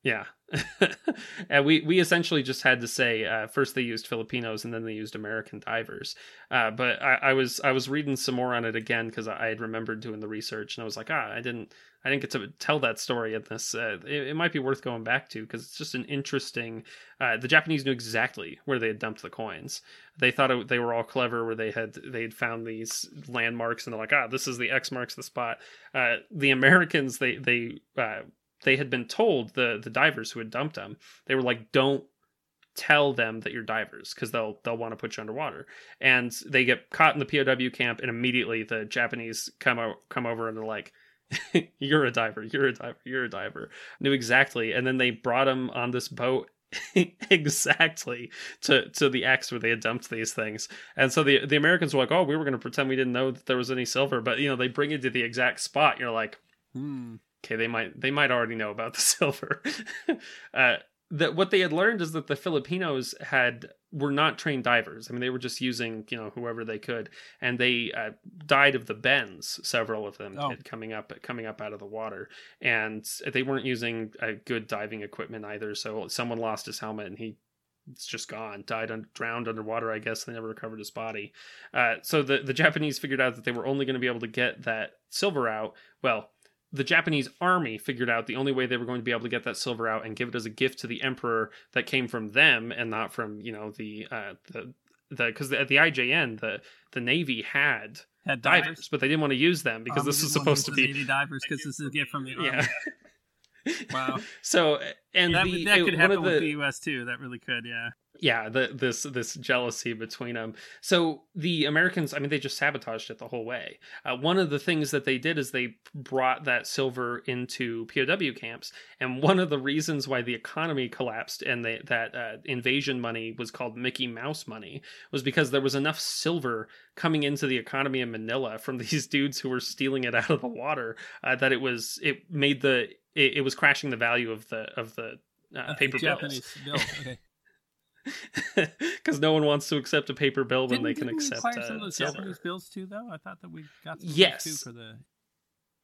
[0.02, 0.26] Yeah,
[1.50, 4.86] and we we essentially just had to say uh, first they used Filipinos and then
[4.86, 6.16] they used American divers.
[6.50, 9.48] Uh, but I, I, was I was reading some more on it again because I,
[9.48, 11.74] had remembered doing the research and I was like, ah, I didn't
[12.04, 13.76] I didn't get to tell that story in this.
[13.76, 16.84] Uh, it, it, might be worth going back to because it's just an interesting.
[17.20, 19.82] Uh, the Japanese knew exactly where they had dumped the coins.
[20.18, 23.86] They thought it, they were all clever, where they had they had found these landmarks
[23.86, 25.58] and they're like, ah, this is the X marks the spot.
[25.94, 28.22] Uh, the Americans they they uh,
[28.64, 32.04] they had been told the the divers who had dumped them they were like don't
[32.76, 35.66] tell them that you're divers because they'll they'll want to put you underwater
[36.00, 40.26] and they get caught in the POW camp and immediately the Japanese come o- come
[40.26, 40.94] over and they're like
[41.80, 45.48] you're a diver you're a diver you're a diver knew exactly and then they brought
[45.48, 46.50] him on this boat
[47.30, 48.32] exactly
[48.62, 50.70] to to the X where they had dumped these things.
[50.96, 53.14] And so the the Americans were like, "Oh, we were going to pretend we didn't
[53.14, 55.62] know that there was any silver," but you know, they bring it to the exact
[55.62, 56.00] spot.
[56.00, 56.38] You're like,
[56.74, 59.62] hmm okay, they might they might already know about the silver.
[60.54, 60.78] uh,
[61.12, 65.10] that what they had learned is that the Filipinos had were not trained divers.
[65.10, 67.10] I mean, they were just using you know whoever they could,
[67.42, 68.12] and they uh,
[68.46, 69.60] died of the bends.
[69.68, 70.54] Several of them oh.
[70.64, 72.30] coming up coming up out of the water,
[72.62, 75.74] and they weren't using a good diving equipment either.
[75.74, 77.38] So someone lost his helmet, and he
[77.92, 78.64] it's just gone.
[78.68, 79.92] Died, un- drowned underwater.
[79.92, 81.34] I guess they never recovered his body.
[81.74, 84.20] Uh, so the the Japanese figured out that they were only going to be able
[84.20, 85.74] to get that silver out.
[86.04, 86.30] Well,
[86.72, 89.30] the Japanese army figured out the only way they were going to be able to
[89.30, 92.08] get that silver out and give it as a gift to the emperor that came
[92.08, 94.74] from them and not from you know the uh, the
[95.10, 96.62] the because at the IJN the
[96.92, 100.06] the navy had had divers, divers but they didn't want to use them because um,
[100.06, 102.48] this was supposed to be navy divers because this is a gift from the army.
[103.66, 103.74] yeah.
[103.94, 104.18] wow.
[104.42, 104.80] So
[105.14, 106.80] and that, the, that could happen the, with the U.S.
[106.80, 107.06] too.
[107.06, 107.66] That really could.
[107.66, 107.90] Yeah
[108.22, 113.10] yeah the, this this jealousy between them so the americans i mean they just sabotaged
[113.10, 116.46] it the whole way uh, one of the things that they did is they brought
[116.46, 118.06] that silver into pow
[118.36, 123.00] camps and one of the reasons why the economy collapsed and they, that uh, invasion
[123.00, 127.58] money was called mickey mouse money was because there was enough silver coming into the
[127.58, 131.36] economy in manila from these dudes who were stealing it out of the water uh,
[131.36, 134.96] that it was it made the it, it, was crashing the value of the of
[134.96, 135.20] the
[135.56, 136.84] uh, paper Japanese bills.
[136.84, 137.02] bill.
[137.02, 137.20] Okay.
[138.56, 141.26] because no one wants to accept a paper bill when Didn't, they can didn't we
[141.26, 142.38] accept acquire some uh, of those silver.
[142.44, 143.10] Bills too, though.
[143.12, 144.44] I thought that we got some Yes.
[144.44, 144.98] too for the.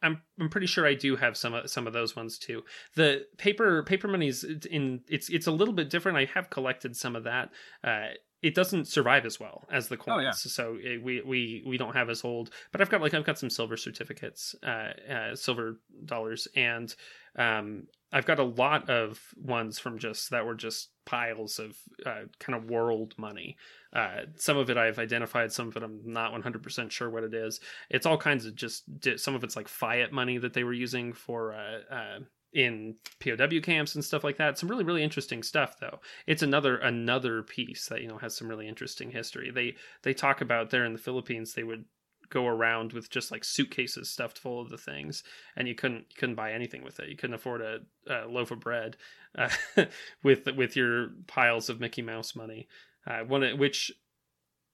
[0.01, 2.63] I'm I'm pretty sure I do have some of some of those ones too.
[2.95, 6.18] The paper paper money's in it's it's a little bit different.
[6.18, 7.49] I have collected some of that.
[7.84, 8.09] Uh,
[8.43, 10.32] it doesn't survive as well as the coins, Oh, yeah.
[10.32, 12.51] so it, we we we don't have as old.
[12.72, 16.93] But I've got like I've got some silver certificates, uh, uh, silver dollars, and
[17.38, 22.24] um, I've got a lot of ones from just that were just piles of uh,
[22.39, 23.57] kind of world money.
[23.91, 27.34] Uh, some of it I've identified, some of it I'm not 100% sure what it
[27.34, 27.59] is.
[27.89, 28.86] It's all kinds of just
[29.18, 32.20] some of it's like fiat money that they were using for uh, uh,
[32.53, 34.57] in POW camps and stuff like that.
[34.57, 35.99] Some really really interesting stuff though.
[36.26, 39.51] It's another another piece that you know has some really interesting history.
[39.51, 41.84] They they talk about there in the Philippines they would
[42.30, 45.23] go around with just like suitcases stuffed full of the things
[45.55, 47.09] and you couldn't you couldn't buy anything with it.
[47.09, 48.97] You couldn't afford a, a loaf of bread
[49.38, 49.49] uh,
[50.23, 52.67] with with your piles of mickey mouse money.
[53.07, 53.91] Uh, one which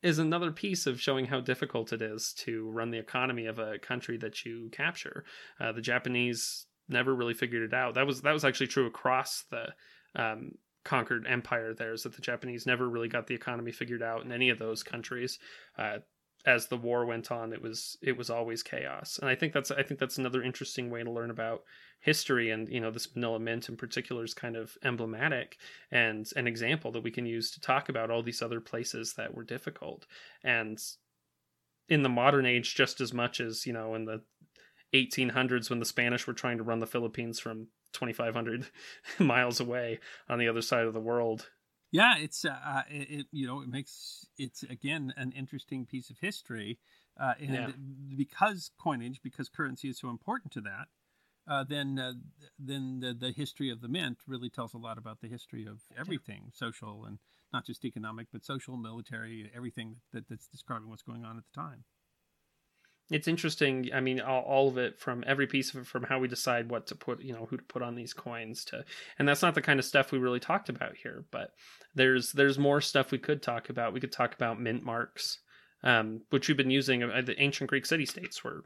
[0.02, 3.78] is another piece of showing how difficult it is to run the economy of a
[3.78, 5.24] country that you capture.
[5.60, 7.94] Uh, the japanese never really figured it out.
[7.96, 9.68] That was that was actually true across the
[10.16, 10.52] um,
[10.84, 14.32] conquered empire there is that the japanese never really got the economy figured out in
[14.32, 15.40] any of those countries.
[15.78, 15.98] Uh,
[16.46, 19.20] as the war went on it was it was always chaos.
[19.20, 21.64] And i think that's i think that's another interesting way to learn about
[22.00, 25.58] history and you know this manila mint in particular is kind of emblematic
[25.92, 29.34] and an example that we can use to talk about all these other places that
[29.34, 30.06] were difficult.
[30.44, 30.80] And
[31.90, 34.22] in the modern age just as much as you know in the
[34.94, 38.66] 1800s when the spanish were trying to run the philippines from 2500
[39.20, 41.50] miles away on the other side of the world
[41.92, 46.80] Yeah, it's uh, it, you know it makes it's again an interesting piece of history,
[47.20, 48.18] uh, and Yeah.
[48.18, 50.88] because coinage, because currency is so important to that,
[51.48, 52.14] uh, then uh,
[52.58, 55.82] then the the history of the mint really tells a lot about the history of
[55.98, 57.20] everything, social and
[57.52, 61.62] not just economic, but social, military, everything that, that's describing what's going on at the
[61.62, 61.84] time.
[63.10, 66.20] It's interesting i mean all, all of it from every piece of it from how
[66.20, 68.84] we decide what to put you know who to put on these coins to
[69.18, 71.52] and that's not the kind of stuff we really talked about here but
[71.96, 73.94] there's there's more stuff we could talk about.
[73.94, 75.40] We could talk about mint marks
[75.84, 78.64] um, which we've been using uh, the ancient greek city states were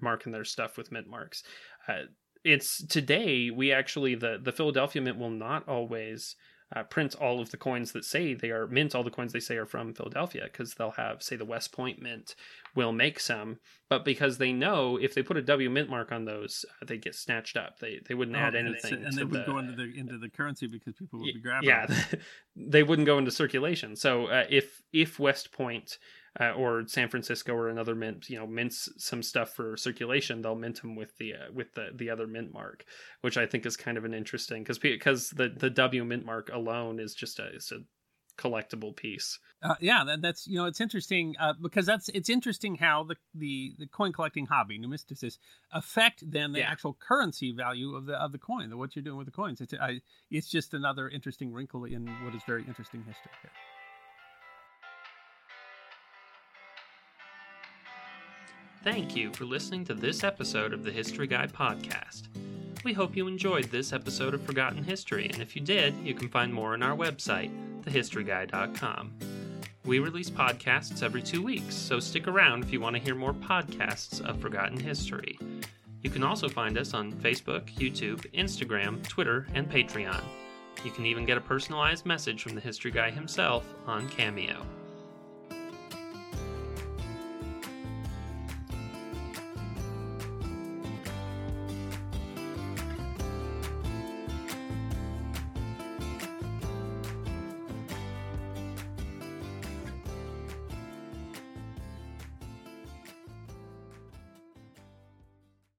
[0.00, 1.42] marking their stuff with mint marks.
[1.88, 2.02] Uh,
[2.44, 6.36] it's today we actually the the philadelphia mint will not always
[6.74, 9.40] uh, print all of the coins that say they are mint all the coins they
[9.40, 12.34] say are from philadelphia because they'll have say the west point mint
[12.74, 13.58] will make some.
[13.88, 16.98] But because they know if they put a w mint mark on those uh, they
[16.98, 17.78] get snatched up.
[17.78, 20.18] They they wouldn't add Oh, and anything and they would the- go into the into
[20.18, 21.68] the currency because people would be grabbing.
[21.68, 21.86] yeah
[22.56, 23.94] they wouldn't go into circulation.
[23.96, 25.98] So uh, if if west point
[26.40, 30.54] uh, or san francisco or another mint you know mints some stuff for circulation they'll
[30.54, 32.84] mint them with the uh, with the the other mint mark
[33.20, 36.50] which i think is kind of an interesting because because the the w mint mark
[36.52, 37.80] alone is just a it's a
[38.36, 42.74] collectible piece Uh, yeah, that, that's you know it's interesting uh, because that's it's interesting
[42.74, 45.38] how the, the the coin collecting hobby, numismatists,
[45.72, 46.68] affect then the Yeah.
[46.70, 49.60] actual currency value of the of the coin, the what you're doing with the coins.
[49.60, 53.52] It's I, it's just another interesting wrinkle in what is very interesting history here.
[58.84, 62.24] Thank you for listening to this episode of the History Guy podcast.
[62.84, 66.28] We hope you enjoyed this episode of Forgotten History, and if you did, you can
[66.28, 67.50] find more on our website,
[67.84, 69.12] thehistoryguy.com.
[69.86, 73.32] We release podcasts every two weeks, so stick around if you want to hear more
[73.32, 75.38] podcasts of Forgotten History.
[76.02, 80.22] You can also find us on Facebook, YouTube, Instagram, Twitter, and Patreon.
[80.84, 84.66] You can even get a personalized message from the History Guy himself on Cameo.